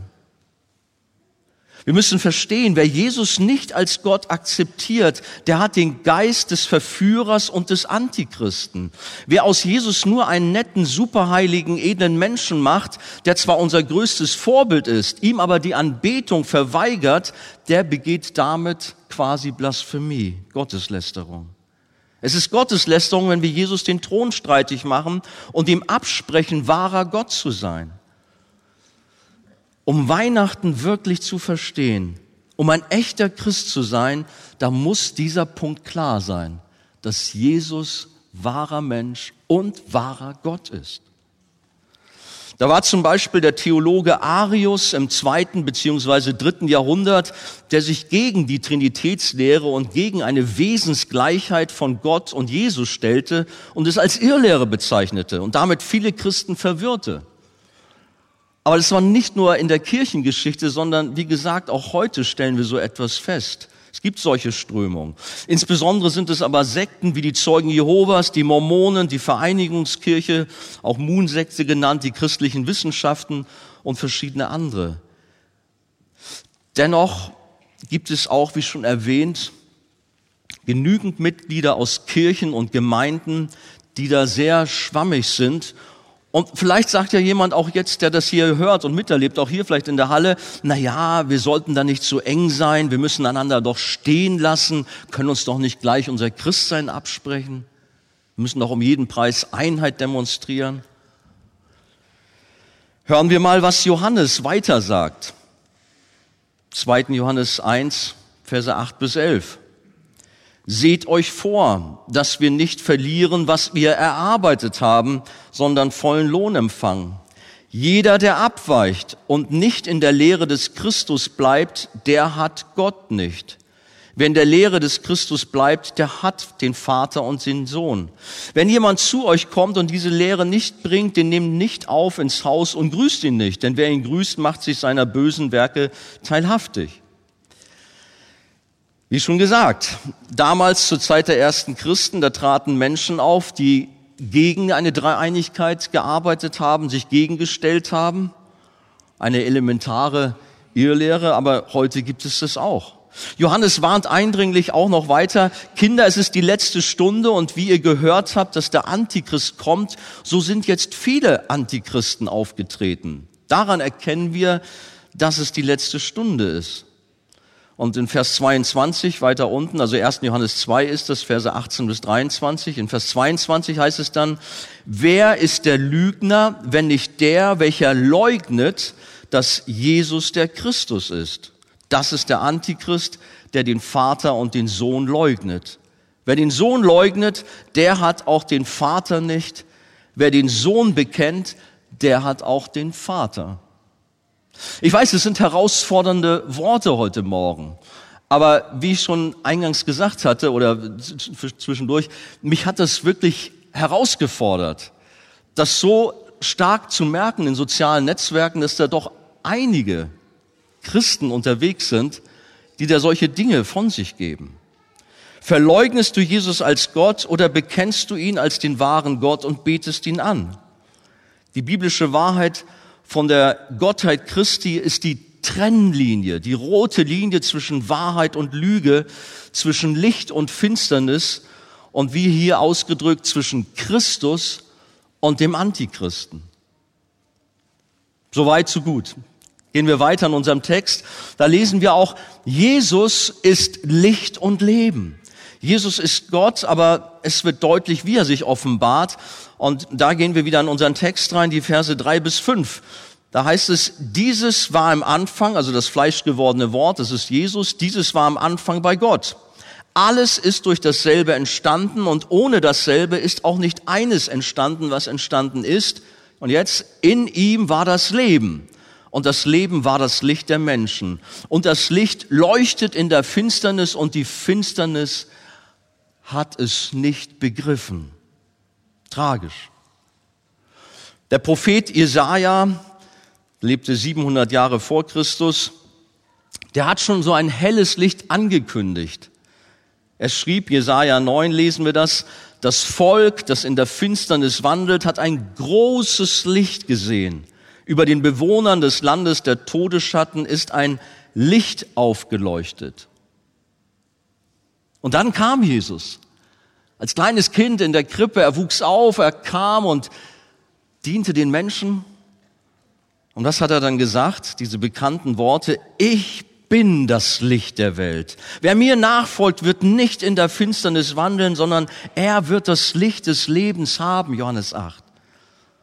[1.86, 7.48] Wir müssen verstehen, wer Jesus nicht als Gott akzeptiert, der hat den Geist des Verführers
[7.48, 8.90] und des Antichristen.
[9.28, 14.88] Wer aus Jesus nur einen netten, superheiligen, edlen Menschen macht, der zwar unser größtes Vorbild
[14.88, 17.32] ist, ihm aber die Anbetung verweigert,
[17.68, 21.50] der begeht damit quasi Blasphemie, Gotteslästerung.
[22.20, 25.22] Es ist Gotteslästerung, wenn wir Jesus den Thron streitig machen
[25.52, 27.92] und ihm absprechen, wahrer Gott zu sein.
[29.86, 32.18] Um Weihnachten wirklich zu verstehen,
[32.56, 34.24] um ein echter Christ zu sein,
[34.58, 36.58] da muss dieser Punkt klar sein,
[37.02, 41.02] dass Jesus wahrer Mensch und wahrer Gott ist.
[42.58, 47.32] Da war zum Beispiel der Theologe Arius im zweiten beziehungsweise dritten Jahrhundert,
[47.70, 53.86] der sich gegen die Trinitätslehre und gegen eine Wesensgleichheit von Gott und Jesus stellte und
[53.86, 57.22] es als Irrlehre bezeichnete und damit viele Christen verwirrte.
[58.66, 62.64] Aber das war nicht nur in der Kirchengeschichte, sondern wie gesagt, auch heute stellen wir
[62.64, 63.68] so etwas fest.
[63.92, 65.14] Es gibt solche Strömungen.
[65.46, 70.48] Insbesondere sind es aber Sekten wie die Zeugen Jehovas, die Mormonen, die Vereinigungskirche,
[70.82, 73.46] auch Moon-Sekte genannt, die christlichen Wissenschaften
[73.84, 75.00] und verschiedene andere.
[76.76, 77.30] Dennoch
[77.88, 79.52] gibt es auch, wie schon erwähnt,
[80.64, 83.48] genügend Mitglieder aus Kirchen und Gemeinden,
[83.96, 85.76] die da sehr schwammig sind
[86.36, 89.64] und vielleicht sagt ja jemand auch jetzt, der das hier hört und miterlebt, auch hier
[89.64, 93.24] vielleicht in der Halle, na ja, wir sollten da nicht zu eng sein, wir müssen
[93.24, 97.64] einander doch stehen lassen, können uns doch nicht gleich unser Christsein absprechen.
[98.34, 100.82] Wir müssen doch um jeden Preis Einheit demonstrieren.
[103.04, 105.32] Hören wir mal, was Johannes weiter sagt.
[106.72, 107.14] 2.
[107.14, 109.56] Johannes 1, Verse 8 bis 11.
[110.66, 117.14] Seht euch vor, dass wir nicht verlieren, was wir erarbeitet haben, sondern vollen Lohn empfangen.
[117.68, 123.58] Jeder, der abweicht und nicht in der Lehre des Christus bleibt, der hat Gott nicht.
[124.16, 128.08] Wer in der Lehre des Christus bleibt, der hat den Vater und den Sohn.
[128.54, 132.42] Wenn jemand zu euch kommt und diese Lehre nicht bringt, den nehmt nicht auf ins
[132.42, 135.90] Haus und grüßt ihn nicht, denn wer ihn grüßt, macht sich seiner bösen Werke
[136.24, 137.02] teilhaftig.
[139.08, 139.98] Wie schon gesagt,
[140.34, 143.88] damals zur Zeit der ersten Christen, da traten Menschen auf, die
[144.18, 148.34] gegen eine Dreieinigkeit gearbeitet haben, sich gegengestellt haben.
[149.20, 150.34] Eine elementare
[150.74, 152.94] Irrlehre, aber heute gibt es das auch.
[153.38, 157.78] Johannes warnt eindringlich auch noch weiter, Kinder, es ist die letzte Stunde und wie ihr
[157.78, 163.28] gehört habt, dass der Antichrist kommt, so sind jetzt viele Antichristen aufgetreten.
[163.46, 164.62] Daran erkennen wir,
[165.14, 166.85] dass es die letzte Stunde ist.
[167.76, 170.20] Und in Vers 22 weiter unten, also 1.
[170.22, 172.78] Johannes 2 ist das, Verse 18 bis 23.
[172.78, 174.38] In Vers 22 heißt es dann,
[174.86, 178.94] wer ist der Lügner, wenn nicht der, welcher leugnet,
[179.28, 181.52] dass Jesus der Christus ist?
[181.90, 183.18] Das ist der Antichrist,
[183.52, 185.78] der den Vater und den Sohn leugnet.
[186.24, 189.66] Wer den Sohn leugnet, der hat auch den Vater nicht.
[190.14, 191.56] Wer den Sohn bekennt,
[191.90, 193.60] der hat auch den Vater.
[194.80, 197.78] Ich weiß, es sind herausfordernde Worte heute Morgen.
[198.28, 202.08] Aber wie ich schon eingangs gesagt hatte oder zwischendurch,
[202.42, 204.92] mich hat das wirklich herausgefordert,
[205.54, 210.10] das so stark zu merken in sozialen Netzwerken, dass da doch einige
[210.82, 212.20] Christen unterwegs sind,
[212.78, 214.56] die da solche Dinge von sich geben.
[215.40, 220.06] Verleugnest du Jesus als Gott oder bekennst du ihn als den wahren Gott und betest
[220.06, 220.58] ihn an?
[221.54, 222.64] Die biblische Wahrheit
[223.06, 229.06] von der Gottheit Christi ist die Trennlinie, die rote Linie zwischen Wahrheit und Lüge,
[229.52, 231.42] zwischen Licht und Finsternis
[231.92, 234.64] und wie hier ausgedrückt zwischen Christus
[235.20, 236.42] und dem Antichristen.
[238.32, 239.14] Soweit, so gut.
[239.72, 241.04] Gehen wir weiter in unserem Text.
[241.36, 245.18] Da lesen wir auch, Jesus ist Licht und Leben.
[245.60, 249.16] Jesus ist Gott, aber es wird deutlich, wie er sich offenbart.
[249.58, 252.82] Und da gehen wir wieder in unseren Text rein, die Verse drei bis fünf.
[253.30, 258.14] Da heißt es, dieses war im Anfang, also das fleischgewordene Wort, das ist Jesus, dieses
[258.14, 259.36] war am Anfang bei Gott.
[259.94, 265.64] Alles ist durch dasselbe entstanden und ohne dasselbe ist auch nicht eines entstanden, was entstanden
[265.64, 266.02] ist.
[266.38, 268.68] Und jetzt, in ihm war das Leben.
[269.10, 271.20] Und das Leben war das Licht der Menschen.
[271.48, 275.28] Und das Licht leuchtet in der Finsternis und die Finsternis
[276.24, 278.15] hat es nicht begriffen.
[279.16, 279.70] Tragisch.
[281.30, 282.68] Der Prophet Jesaja
[283.62, 285.72] lebte 700 Jahre vor Christus.
[286.74, 289.30] Der hat schon so ein helles Licht angekündigt.
[290.18, 292.26] Er schrieb, Jesaja 9 lesen wir das,
[292.60, 297.44] das Volk, das in der Finsternis wandelt, hat ein großes Licht gesehen.
[297.86, 301.00] Über den Bewohnern des Landes der Todesschatten ist ein
[301.32, 303.08] Licht aufgeleuchtet.
[305.00, 306.20] Und dann kam Jesus.
[306.98, 310.08] Als kleines Kind in der Krippe, er wuchs auf, er kam und
[311.04, 312.04] diente den Menschen.
[313.34, 314.60] Und was hat er dann gesagt?
[314.60, 318.36] Diese bekannten Worte, ich bin das Licht der Welt.
[318.60, 323.46] Wer mir nachfolgt, wird nicht in der Finsternis wandeln, sondern er wird das Licht des
[323.46, 325.04] Lebens haben, Johannes 8.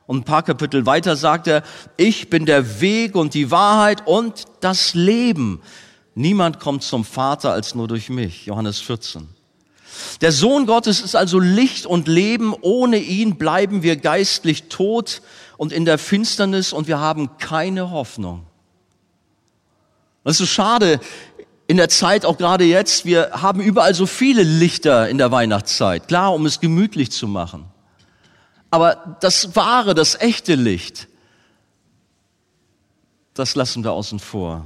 [0.06, 1.64] Und ein paar Kapitel weiter sagt er,
[1.96, 5.62] ich bin der Weg und die Wahrheit und das Leben.
[6.16, 9.28] Niemand kommt zum Vater als nur durch mich, Johannes 14.
[10.22, 12.54] Der Sohn Gottes ist also Licht und Leben.
[12.62, 15.22] Ohne ihn bleiben wir geistlich tot
[15.58, 18.46] und in der Finsternis und wir haben keine Hoffnung.
[20.24, 21.00] Das ist so schade
[21.68, 23.06] in der Zeit, auch gerade jetzt.
[23.06, 26.08] Wir haben überall so viele Lichter in der Weihnachtszeit.
[26.08, 27.66] Klar, um es gemütlich zu machen.
[28.70, 31.08] Aber das wahre, das echte Licht,
[33.34, 34.66] das lassen wir außen vor.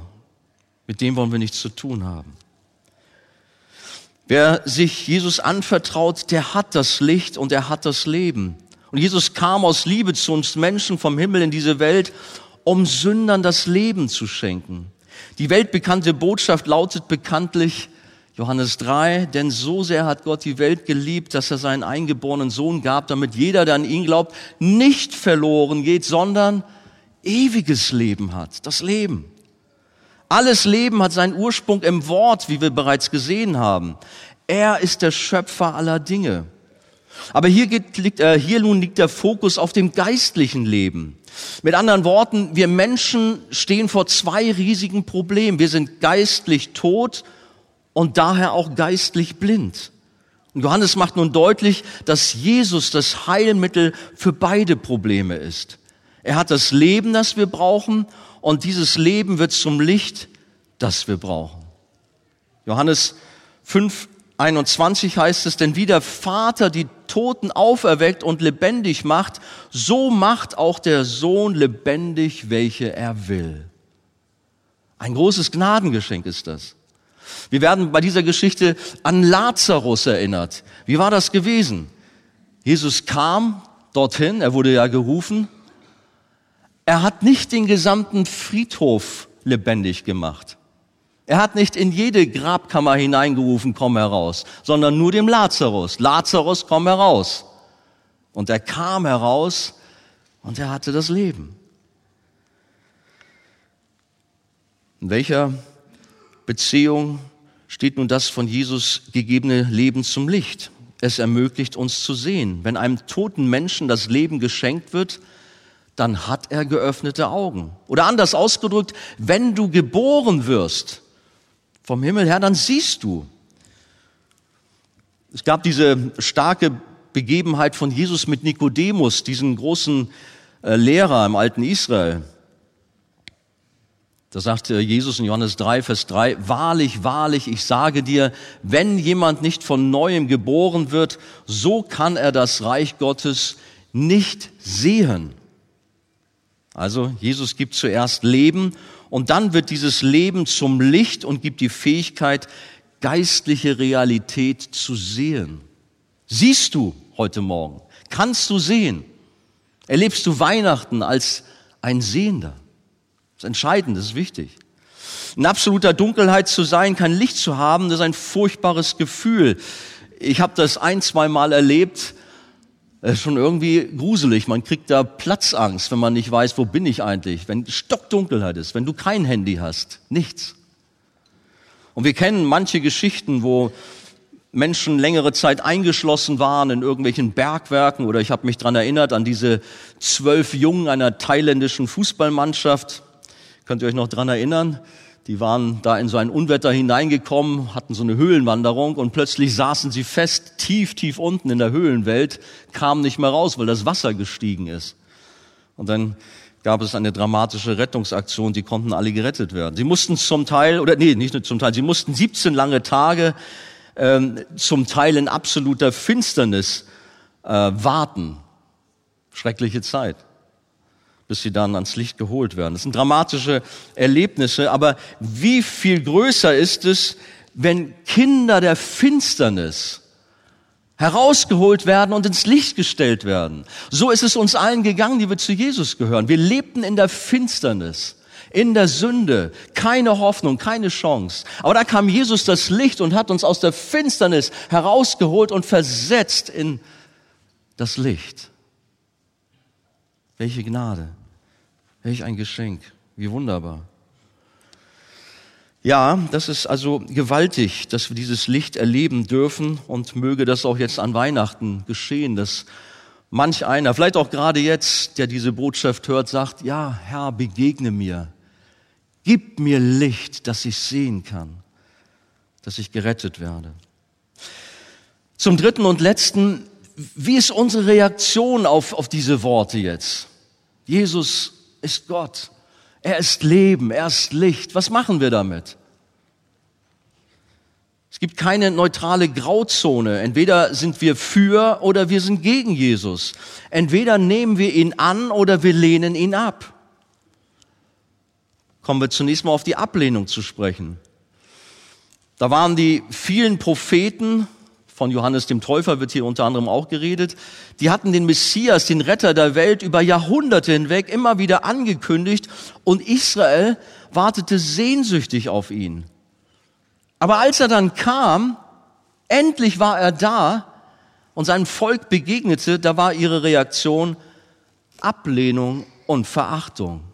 [0.86, 2.37] Mit dem wollen wir nichts zu tun haben.
[4.28, 8.56] Wer sich Jesus anvertraut, der hat das Licht und er hat das Leben.
[8.90, 12.12] Und Jesus kam aus Liebe zu uns Menschen vom Himmel in diese Welt,
[12.62, 14.92] um Sündern das Leben zu schenken.
[15.38, 17.88] Die weltbekannte Botschaft lautet bekanntlich
[18.34, 22.82] Johannes 3, denn so sehr hat Gott die Welt geliebt, dass er seinen eingeborenen Sohn
[22.82, 26.62] gab, damit jeder, der an ihn glaubt, nicht verloren geht, sondern
[27.24, 29.24] ewiges Leben hat, das Leben.
[30.28, 33.96] Alles Leben hat seinen Ursprung im Wort, wie wir bereits gesehen haben.
[34.46, 36.44] Er ist der Schöpfer aller Dinge.
[37.32, 41.18] Aber hier, geht, liegt, äh, hier nun liegt der Fokus auf dem geistlichen Leben.
[41.62, 45.58] Mit anderen Worten, wir Menschen stehen vor zwei riesigen Problemen.
[45.58, 47.24] Wir sind geistlich tot
[47.92, 49.92] und daher auch geistlich blind.
[50.54, 55.78] Und Johannes macht nun deutlich, dass Jesus das Heilmittel für beide Probleme ist.
[56.22, 58.06] Er hat das Leben, das wir brauchen,
[58.40, 60.28] und dieses Leben wird zum Licht,
[60.78, 61.60] das wir brauchen.
[62.66, 63.14] Johannes
[63.64, 70.10] 5, 21 heißt es, denn wie der Vater die Toten auferweckt und lebendig macht, so
[70.10, 73.68] macht auch der Sohn lebendig, welche er will.
[74.98, 76.76] Ein großes Gnadengeschenk ist das.
[77.50, 80.64] Wir werden bei dieser Geschichte an Lazarus erinnert.
[80.86, 81.88] Wie war das gewesen?
[82.64, 85.48] Jesus kam dorthin, er wurde ja gerufen,
[86.88, 90.56] er hat nicht den gesamten Friedhof lebendig gemacht.
[91.26, 95.98] Er hat nicht in jede Grabkammer hineingerufen, komm heraus, sondern nur dem Lazarus.
[95.98, 97.44] Lazarus, komm heraus.
[98.32, 99.74] Und er kam heraus
[100.40, 101.54] und er hatte das Leben.
[105.02, 105.52] In welcher
[106.46, 107.18] Beziehung
[107.66, 110.70] steht nun das von Jesus gegebene Leben zum Licht?
[111.02, 112.60] Es ermöglicht uns zu sehen.
[112.62, 115.20] Wenn einem toten Menschen das Leben geschenkt wird,
[115.98, 117.72] dann hat er geöffnete Augen.
[117.88, 121.02] Oder anders ausgedrückt, wenn du geboren wirst
[121.82, 123.26] vom Himmel her, dann siehst du.
[125.34, 126.80] Es gab diese starke
[127.12, 130.10] Begebenheit von Jesus mit Nikodemus, diesen großen
[130.62, 132.22] äh, Lehrer im alten Israel.
[134.30, 138.32] Da sagte Jesus in Johannes 3, Vers 3, Wahrlich, wahrlich, ich sage dir,
[138.62, 143.56] wenn jemand nicht von neuem geboren wird, so kann er das Reich Gottes
[143.92, 145.34] nicht sehen.
[146.78, 148.72] Also Jesus gibt zuerst Leben
[149.10, 152.46] und dann wird dieses Leben zum Licht und gibt die Fähigkeit,
[153.00, 155.60] geistliche Realität zu sehen.
[156.28, 157.82] Siehst du heute Morgen?
[158.10, 159.04] Kannst du sehen?
[159.88, 161.42] Erlebst du Weihnachten als
[161.82, 162.54] ein Sehender?
[163.34, 164.56] Das ist entscheidend, das ist wichtig.
[165.34, 169.56] In absoluter Dunkelheit zu sein, kein Licht zu haben, das ist ein furchtbares Gefühl.
[170.20, 172.14] Ich habe das ein, zwei Mal erlebt,
[173.14, 174.48] schon irgendwie gruselig.
[174.48, 177.48] Man kriegt da Platzangst, wenn man nicht weiß, wo bin ich eigentlich.
[177.48, 180.56] Wenn Stockdunkelheit ist, wenn du kein Handy hast, nichts.
[181.94, 183.72] Und wir kennen manche Geschichten, wo
[184.50, 189.24] Menschen längere Zeit eingeschlossen waren in irgendwelchen Bergwerken oder ich habe mich dran erinnert an
[189.24, 189.60] diese
[190.00, 193.02] zwölf Jungen einer thailändischen Fußballmannschaft.
[193.66, 194.80] Könnt ihr euch noch dran erinnern?
[195.28, 199.90] Die waren da in so ein Unwetter hineingekommen, hatten so eine Höhlenwanderung und plötzlich saßen
[199.90, 202.40] sie fest, tief, tief unten in der Höhlenwelt,
[202.72, 204.96] kamen nicht mehr raus, weil das Wasser gestiegen ist.
[205.76, 206.16] Und dann
[206.62, 209.76] gab es eine dramatische Rettungsaktion, die konnten alle gerettet werden.
[209.76, 213.34] Sie mussten zum Teil, oder nee, nicht nur zum Teil, sie mussten 17 lange Tage
[213.96, 216.86] ähm, zum Teil in absoluter Finsternis
[217.42, 218.38] äh, warten.
[219.30, 220.16] Schreckliche Zeit
[221.28, 222.74] bis sie dann ans Licht geholt werden.
[222.74, 223.62] Das sind dramatische
[223.94, 227.16] Erlebnisse, aber wie viel größer ist es,
[227.52, 230.00] wenn Kinder der Finsternis
[230.96, 233.64] herausgeholt werden und ins Licht gestellt werden.
[233.90, 236.28] So ist es uns allen gegangen, die wir zu Jesus gehören.
[236.28, 238.16] Wir lebten in der Finsternis,
[238.50, 241.44] in der Sünde, keine Hoffnung, keine Chance.
[241.62, 246.48] Aber da kam Jesus das Licht und hat uns aus der Finsternis herausgeholt und versetzt
[246.48, 246.80] in
[247.76, 248.50] das Licht.
[250.38, 251.10] Welche Gnade.
[252.02, 252.82] Welch ein Geschenk.
[253.16, 253.84] Wie wunderbar.
[255.82, 260.76] Ja, das ist also gewaltig, dass wir dieses Licht erleben dürfen und möge das auch
[260.78, 262.66] jetzt an Weihnachten geschehen, dass
[263.30, 268.32] manch einer, vielleicht auch gerade jetzt, der diese Botschaft hört, sagt, ja, Herr, begegne mir.
[269.24, 271.62] Gib mir Licht, dass ich sehen kann,
[272.62, 273.72] dass ich gerettet werde.
[275.36, 276.64] Zum dritten und letzten,
[276.96, 280.26] wie ist unsere Reaktion auf, auf diese Worte jetzt?
[280.86, 282.50] Jesus ist Gott.
[283.02, 284.74] Er ist Leben, er ist Licht.
[284.74, 285.76] Was machen wir damit?
[288.10, 290.20] Es gibt keine neutrale Grauzone.
[290.20, 293.32] Entweder sind wir für oder wir sind gegen Jesus.
[293.70, 296.74] Entweder nehmen wir ihn an oder wir lehnen ihn ab.
[298.82, 300.98] Kommen wir zunächst mal auf die Ablehnung zu sprechen.
[302.38, 304.48] Da waren die vielen Propheten,
[304.98, 307.36] von Johannes dem Täufer wird hier unter anderem auch geredet,
[307.80, 312.48] die hatten den Messias, den Retter der Welt, über Jahrhunderte hinweg immer wieder angekündigt
[312.84, 313.78] und Israel
[314.12, 316.04] wartete sehnsüchtig auf ihn.
[317.20, 318.56] Aber als er dann kam,
[319.28, 320.74] endlich war er da
[321.34, 324.16] und seinem Volk begegnete, da war ihre Reaktion
[325.00, 327.04] Ablehnung und Verachtung.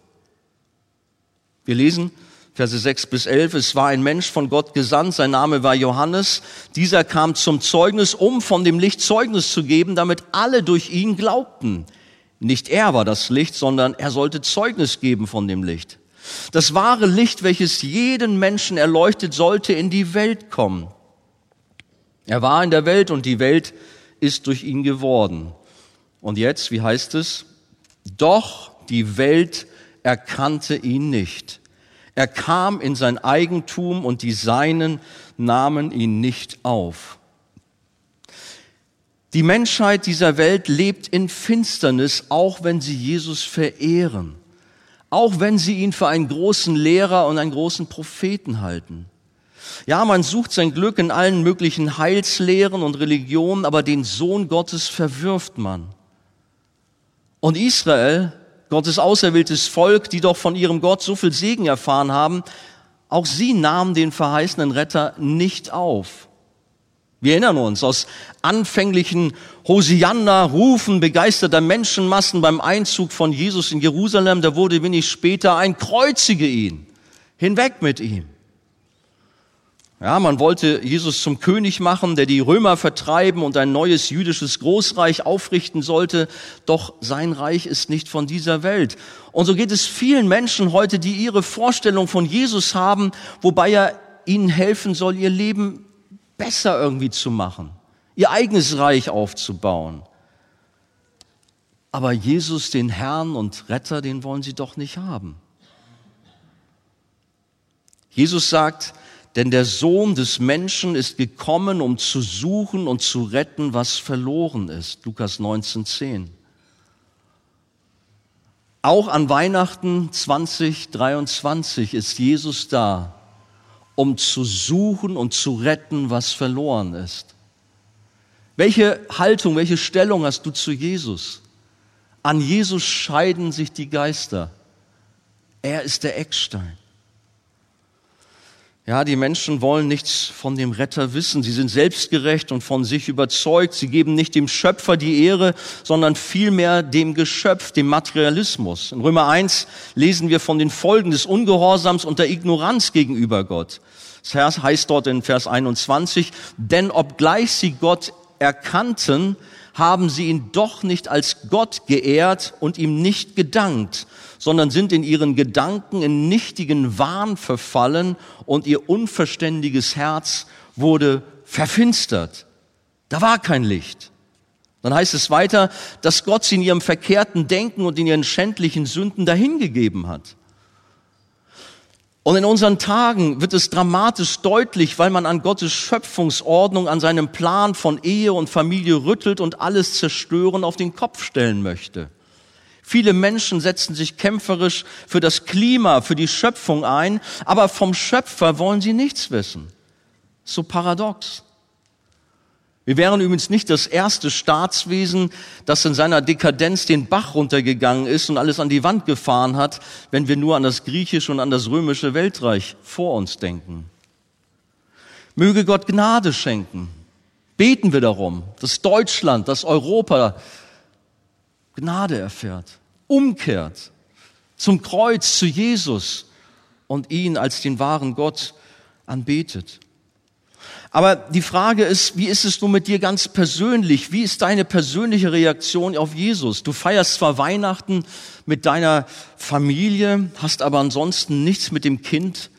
[1.67, 2.11] Wir lesen,
[2.55, 3.55] Verse 6 bis 11.
[3.55, 6.43] Es war ein Mensch von Gott gesandt, sein Name war Johannes.
[6.77, 11.17] Dieser kam zum Zeugnis, um von dem Licht Zeugnis zu geben, damit alle durch ihn
[11.17, 11.85] glaubten.
[12.39, 15.99] Nicht er war das Licht, sondern er sollte Zeugnis geben von dem Licht.
[16.53, 20.89] Das wahre Licht, welches jeden Menschen erleuchtet, sollte in die Welt kommen.
[22.27, 23.75] Er war in der Welt und die Welt
[24.21, 25.53] ist durch ihn geworden.
[26.21, 27.47] Und jetzt, wie heißt es?
[28.17, 29.67] Doch die Welt
[30.03, 31.61] erkannte ihn nicht.
[32.15, 35.01] Er kam in sein Eigentum und die Seinen
[35.37, 37.19] nahmen ihn nicht auf.
[39.33, 44.37] Die Menschheit dieser Welt lebt in Finsternis, auch wenn sie Jesus verehren,
[45.11, 49.07] auch wenn sie ihn für einen großen Lehrer und einen großen Propheten halten.
[49.87, 54.87] Ja, man sucht sein Glück in allen möglichen Heilslehren und Religionen, aber den Sohn Gottes
[54.87, 55.89] verwirft man.
[57.41, 58.33] Und Israel
[58.71, 62.43] Gottes auserwähltes Volk, die doch von ihrem Gott so viel Segen erfahren haben,
[63.09, 66.29] auch sie nahmen den verheißenen Retter nicht auf.
[67.21, 68.07] Wir erinnern uns aus
[68.43, 69.33] anfänglichen
[69.67, 76.47] Hosianna-Rufen begeisterter Menschenmassen beim Einzug von Jesus in Jerusalem, da wurde wenig später ein Kreuzige
[76.47, 76.87] ihn,
[77.39, 78.27] hinweg mit ihm.
[80.01, 84.59] Ja, man wollte Jesus zum König machen, der die Römer vertreiben und ein neues jüdisches
[84.59, 86.29] Großreich aufrichten sollte.
[86.67, 88.97] Doch sein Reich ist nicht von dieser Welt.
[89.33, 94.01] Und so geht es vielen Menschen heute, die ihre Vorstellung von Jesus haben, wobei er
[94.27, 95.87] ihnen helfen soll, ihr Leben
[96.37, 97.71] besser irgendwie zu machen,
[98.17, 100.03] ihr eigenes Reich aufzubauen.
[101.93, 105.37] Aber Jesus, den Herrn und Retter, den wollen sie doch nicht haben.
[108.11, 108.95] Jesus sagt,
[109.37, 114.69] denn der Sohn des Menschen ist gekommen, um zu suchen und zu retten, was verloren
[114.69, 115.05] ist.
[115.05, 116.29] Lukas 19,10.
[118.83, 123.15] Auch an Weihnachten 2023 ist Jesus da,
[123.95, 127.35] um zu suchen und zu retten, was verloren ist.
[128.57, 131.43] Welche Haltung, welche Stellung hast du zu Jesus?
[132.23, 134.51] An Jesus scheiden sich die Geister.
[135.63, 136.77] Er ist der Eckstein.
[138.87, 141.43] Ja, die Menschen wollen nichts von dem Retter wissen.
[141.43, 143.73] Sie sind selbstgerecht und von sich überzeugt.
[143.73, 145.55] Sie geben nicht dem Schöpfer die Ehre,
[145.85, 148.93] sondern vielmehr dem Geschöpf, dem Materialismus.
[148.93, 153.81] In Römer 1 lesen wir von den Folgen des Ungehorsams und der Ignoranz gegenüber Gott.
[154.31, 159.37] Das heißt dort in Vers 21, denn obgleich sie Gott erkannten,
[159.73, 164.07] haben sie ihn doch nicht als Gott geehrt und ihm nicht gedankt,
[164.45, 168.15] sondern sind in ihren Gedanken in nichtigen Wahn verfallen
[168.45, 172.45] und ihr unverständiges Herz wurde verfinstert.
[173.09, 174.11] Da war kein Licht.
[174.83, 175.71] Dann heißt es weiter,
[176.03, 180.37] dass Gott sie in ihrem verkehrten Denken und in ihren schändlichen Sünden dahingegeben hat.
[182.23, 187.33] Und in unseren Tagen wird es dramatisch deutlich, weil man an Gottes Schöpfungsordnung, an seinem
[187.33, 192.11] Plan von Ehe und Familie rüttelt und alles zerstören auf den Kopf stellen möchte.
[192.87, 198.59] Viele Menschen setzen sich kämpferisch für das Klima, für die Schöpfung ein, aber vom Schöpfer
[198.59, 199.69] wollen sie nichts wissen.
[200.45, 201.43] So paradox.
[202.85, 205.31] Wir wären übrigens nicht das erste Staatswesen,
[205.65, 209.81] das in seiner Dekadenz den Bach runtergegangen ist und alles an die Wand gefahren hat,
[210.11, 213.89] wenn wir nur an das griechische und an das römische Weltreich vor uns denken.
[215.35, 216.91] Möge Gott Gnade schenken.
[217.57, 220.37] Beten wir darum, dass Deutschland, dass Europa
[221.77, 223.91] Gnade erfährt, umkehrt
[224.57, 226.27] zum Kreuz, zu Jesus
[226.87, 228.55] und ihn als den wahren Gott
[229.07, 229.81] anbetet.
[230.91, 234.13] Aber die Frage ist, wie ist es nun mit dir ganz persönlich?
[234.13, 236.63] Wie ist deine persönliche Reaktion auf Jesus?
[236.63, 238.05] Du feierst zwar Weihnachten
[238.47, 239.07] mit deiner
[239.37, 242.51] Familie, hast aber ansonsten nichts mit dem Kind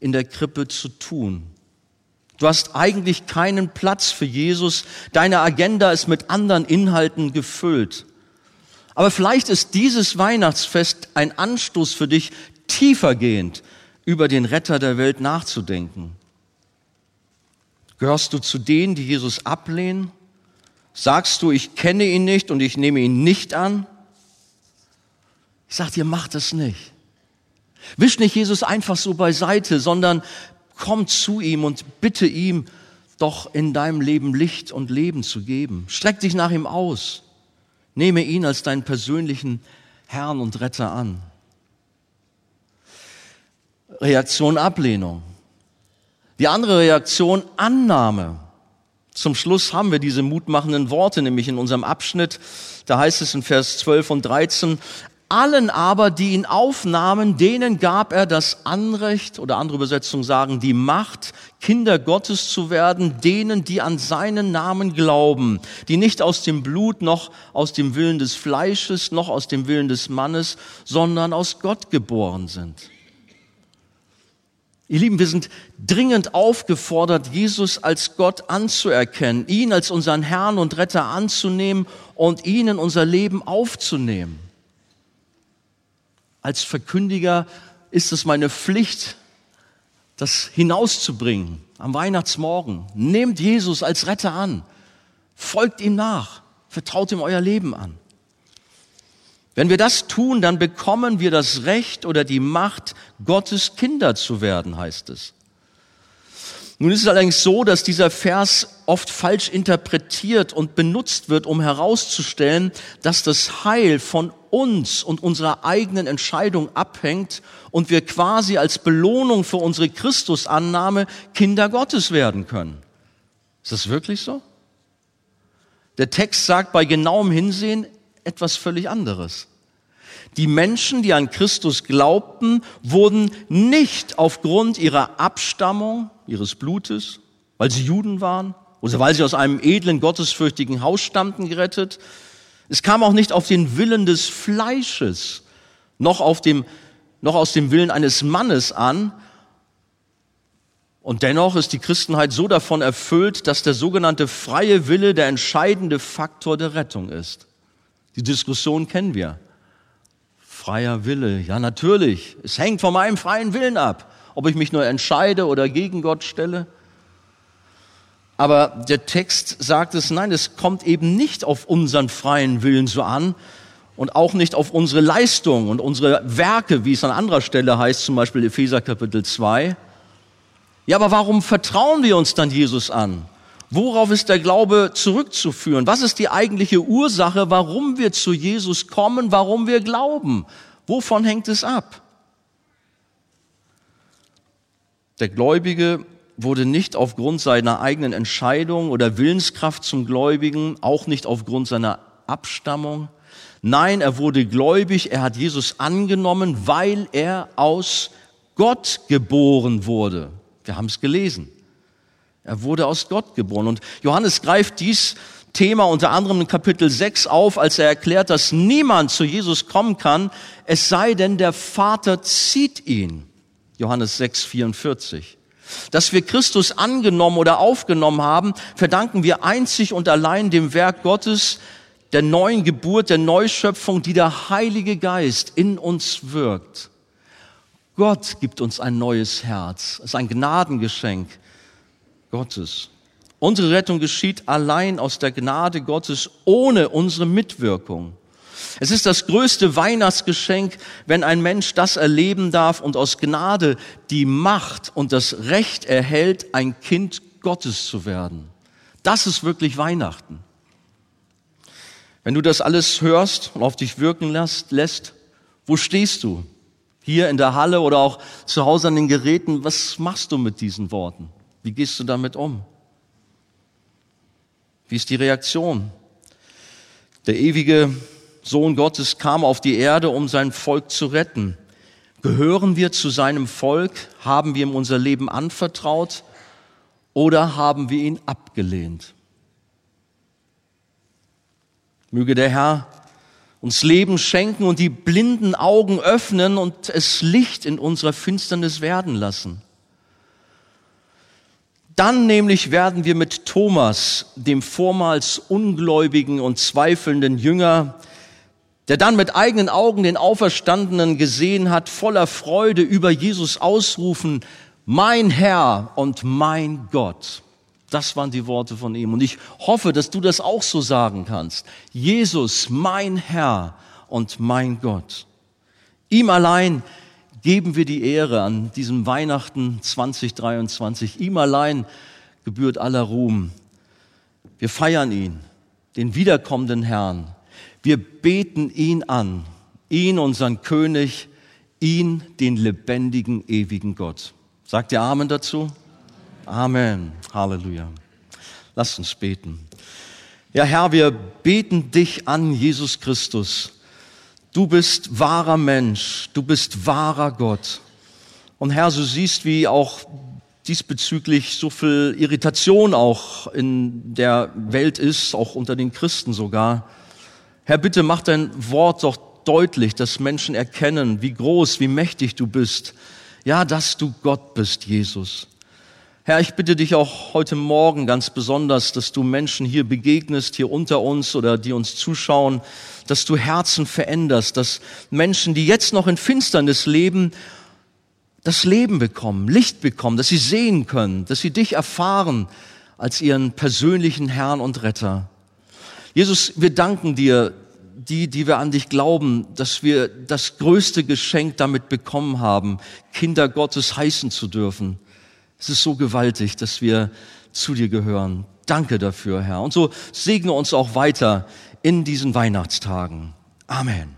[0.00, 1.44] in der Krippe zu tun.
[2.38, 4.84] Du hast eigentlich keinen Platz für Jesus.
[5.12, 8.06] Deine Agenda ist mit anderen Inhalten gefüllt.
[8.94, 12.30] Aber vielleicht ist dieses Weihnachtsfest ein Anstoß für dich,
[12.68, 13.62] tiefergehend
[14.04, 16.12] über den Retter der Welt nachzudenken.
[17.98, 20.10] Gehörst du zu denen, die Jesus ablehnen?
[20.92, 23.86] Sagst du, ich kenne ihn nicht und ich nehme ihn nicht an?
[25.68, 26.92] Ich sag dir, mach das nicht.
[27.96, 30.22] Wisch nicht Jesus einfach so beiseite, sondern
[30.76, 32.66] komm zu ihm und bitte ihm,
[33.18, 35.84] doch in deinem Leben Licht und Leben zu geben.
[35.88, 37.23] Streck dich nach ihm aus.
[37.94, 39.60] Nehme ihn als deinen persönlichen
[40.06, 41.20] Herrn und Retter an.
[44.00, 45.22] Reaktion Ablehnung.
[46.38, 48.40] Die andere Reaktion Annahme.
[49.12, 52.40] Zum Schluss haben wir diese mutmachenden Worte, nämlich in unserem Abschnitt,
[52.86, 54.78] da heißt es in Vers 12 und 13,
[55.34, 60.72] allen aber, die ihn aufnahmen, denen gab er das Anrecht, oder andere Übersetzungen sagen, die
[60.72, 65.58] Macht, Kinder Gottes zu werden, denen, die an seinen Namen glauben,
[65.88, 69.88] die nicht aus dem Blut noch aus dem Willen des Fleisches noch aus dem Willen
[69.88, 72.90] des Mannes, sondern aus Gott geboren sind.
[74.86, 75.48] Ihr Lieben, wir sind
[75.84, 82.68] dringend aufgefordert, Jesus als Gott anzuerkennen, ihn als unseren Herrn und Retter anzunehmen und ihn
[82.68, 84.43] in unser Leben aufzunehmen
[86.44, 87.46] als Verkündiger
[87.90, 89.16] ist es meine Pflicht,
[90.16, 92.86] das hinauszubringen am Weihnachtsmorgen.
[92.94, 94.62] Nehmt Jesus als Retter an.
[95.34, 96.42] Folgt ihm nach.
[96.68, 97.96] Vertraut ihm euer Leben an.
[99.54, 104.42] Wenn wir das tun, dann bekommen wir das Recht oder die Macht, Gottes Kinder zu
[104.42, 105.32] werden, heißt es.
[106.78, 111.60] Nun ist es allerdings so, dass dieser Vers oft falsch interpretiert und benutzt wird, um
[111.60, 112.72] herauszustellen,
[113.02, 119.44] dass das Heil von uns und unserer eigenen Entscheidung abhängt und wir quasi als Belohnung
[119.44, 122.82] für unsere Christusannahme Kinder Gottes werden können.
[123.62, 124.42] Ist das wirklich so?
[125.96, 127.86] Der Text sagt bei genauem Hinsehen
[128.24, 129.46] etwas völlig anderes.
[130.36, 137.20] Die Menschen, die an Christus glaubten, wurden nicht aufgrund ihrer Abstammung, ihres Blutes,
[137.58, 141.98] weil sie Juden waren oder weil sie aus einem edlen, gottesfürchtigen Haus stammten, gerettet.
[142.68, 145.42] Es kam auch nicht auf den Willen des Fleisches,
[145.98, 146.64] noch, auf dem,
[147.20, 149.12] noch aus dem Willen eines Mannes an.
[151.00, 155.98] Und dennoch ist die Christenheit so davon erfüllt, dass der sogenannte freie Wille der entscheidende
[155.98, 157.46] Faktor der Rettung ist.
[158.16, 159.38] Die Diskussion kennen wir.
[160.64, 162.38] Freier Wille, ja natürlich.
[162.42, 166.24] Es hängt von meinem freien Willen ab, ob ich mich nur entscheide oder gegen Gott
[166.24, 166.66] stelle.
[168.38, 173.02] Aber der Text sagt es, nein, es kommt eben nicht auf unseren freien Willen so
[173.02, 173.34] an
[173.96, 178.02] und auch nicht auf unsere Leistung und unsere Werke, wie es an anderer Stelle heißt,
[178.02, 179.76] zum Beispiel Epheser Kapitel 2.
[180.86, 183.26] Ja, aber warum vertrauen wir uns dann Jesus an?
[183.74, 185.84] Worauf ist der Glaube zurückzuführen?
[185.88, 190.46] Was ist die eigentliche Ursache, warum wir zu Jesus kommen, warum wir glauben?
[190.86, 192.02] Wovon hängt es ab?
[195.18, 196.06] Der Gläubige
[196.36, 201.98] wurde nicht aufgrund seiner eigenen Entscheidung oder Willenskraft zum Gläubigen, auch nicht aufgrund seiner
[202.28, 203.08] Abstammung.
[203.60, 208.10] Nein, er wurde gläubig, er hat Jesus angenommen, weil er aus
[208.54, 210.30] Gott geboren wurde.
[210.62, 211.48] Wir haben es gelesen.
[212.44, 213.66] Er wurde aus Gott geboren.
[213.66, 215.14] Und Johannes greift dies
[215.54, 219.96] Thema unter anderem in Kapitel 6 auf, als er erklärt, dass niemand zu Jesus kommen
[219.96, 220.30] kann,
[220.66, 223.26] es sei denn, der Vater zieht ihn.
[223.78, 225.38] Johannes 6, 44.
[225.90, 231.60] Dass wir Christus angenommen oder aufgenommen haben, verdanken wir einzig und allein dem Werk Gottes,
[232.12, 236.90] der neuen Geburt, der Neuschöpfung, die der Heilige Geist in uns wirkt.
[237.96, 239.98] Gott gibt uns ein neues Herz.
[240.00, 241.28] Es ist ein Gnadengeschenk
[242.34, 242.88] Gottes.
[243.38, 248.14] Unsere Rettung geschieht allein aus der Gnade Gottes ohne unsere Mitwirkung.
[248.80, 253.76] Es ist das größte Weihnachtsgeschenk, wenn ein Mensch das erleben darf und aus Gnade
[254.10, 258.48] die Macht und das Recht erhält, ein Kind Gottes zu werden.
[259.04, 260.40] Das ist wirklich Weihnachten.
[262.24, 265.12] Wenn du das alles hörst und auf dich wirken lässt, lässt,
[265.66, 266.42] wo stehst du?
[267.00, 270.60] Hier in der Halle oder auch zu Hause an den Geräten, was machst du mit
[270.60, 271.30] diesen Worten?
[271.64, 272.62] Wie gehst du damit um?
[274.86, 275.90] Wie ist die Reaktion?
[277.26, 277.92] Der ewige
[278.42, 281.56] Sohn Gottes kam auf die Erde, um sein Volk zu retten.
[282.20, 283.92] Gehören wir zu seinem Volk?
[284.20, 286.22] Haben wir ihm unser Leben anvertraut?
[287.14, 289.14] Oder haben wir ihn abgelehnt?
[292.10, 292.86] Möge der Herr
[293.62, 299.14] uns Leben schenken und die blinden Augen öffnen und es Licht in unserer Finsternis werden
[299.14, 299.62] lassen.
[301.96, 307.94] Dann nämlich werden wir mit Thomas, dem vormals ungläubigen und zweifelnden Jünger,
[308.88, 314.40] der dann mit eigenen Augen den Auferstandenen gesehen hat, voller Freude über Jesus ausrufen,
[314.86, 317.42] mein Herr und mein Gott.
[317.90, 319.12] Das waren die Worte von ihm.
[319.12, 321.64] Und ich hoffe, dass du das auch so sagen kannst.
[321.92, 323.74] Jesus, mein Herr
[324.08, 325.26] und mein Gott.
[326.08, 326.82] Ihm allein
[327.44, 331.20] geben wir die Ehre an diesem Weihnachten 2023.
[331.20, 331.84] Ihm allein
[332.42, 333.50] gebührt aller Ruhm.
[334.58, 335.40] Wir feiern ihn,
[335.94, 337.28] den wiederkommenden Herrn.
[337.82, 339.44] Wir beten ihn an,
[339.90, 341.28] ihn, unseren König,
[341.80, 344.32] ihn, den lebendigen, ewigen Gott.
[344.64, 345.70] Sagt ihr Amen dazu?
[346.46, 347.12] Amen.
[347.34, 347.90] Halleluja.
[348.74, 349.60] Lasst uns beten.
[350.54, 353.73] Ja, Herr, wir beten dich an, Jesus Christus
[354.54, 357.80] Du bist wahrer Mensch, du bist wahrer Gott.
[358.60, 360.02] Und Herr, du siehst, wie auch
[360.68, 366.88] diesbezüglich so viel Irritation auch in der Welt ist, auch unter den Christen sogar.
[367.64, 372.46] Herr, bitte mach dein Wort doch deutlich, dass Menschen erkennen, wie groß, wie mächtig du
[372.46, 372.94] bist.
[373.44, 375.48] Ja, dass du Gott bist, Jesus.
[376.26, 380.72] Herr, ich bitte dich auch heute Morgen ganz besonders, dass du Menschen hier begegnest, hier
[380.72, 382.62] unter uns oder die uns zuschauen,
[383.06, 387.32] dass du Herzen veränderst, dass Menschen, die jetzt noch in Finsternis leben,
[388.42, 392.48] das Leben bekommen, Licht bekommen, dass sie sehen können, dass sie dich erfahren
[392.96, 395.28] als ihren persönlichen Herrn und Retter.
[396.14, 397.52] Jesus, wir danken dir,
[397.96, 402.78] die, die wir an dich glauben, dass wir das größte Geschenk damit bekommen haben,
[403.12, 404.98] Kinder Gottes heißen zu dürfen.
[405.64, 407.10] Es ist so gewaltig, dass wir
[407.52, 408.44] zu dir gehören.
[408.66, 409.62] Danke dafür, Herr.
[409.62, 411.46] Und so segne uns auch weiter
[411.80, 413.32] in diesen Weihnachtstagen.
[413.66, 414.14] Amen.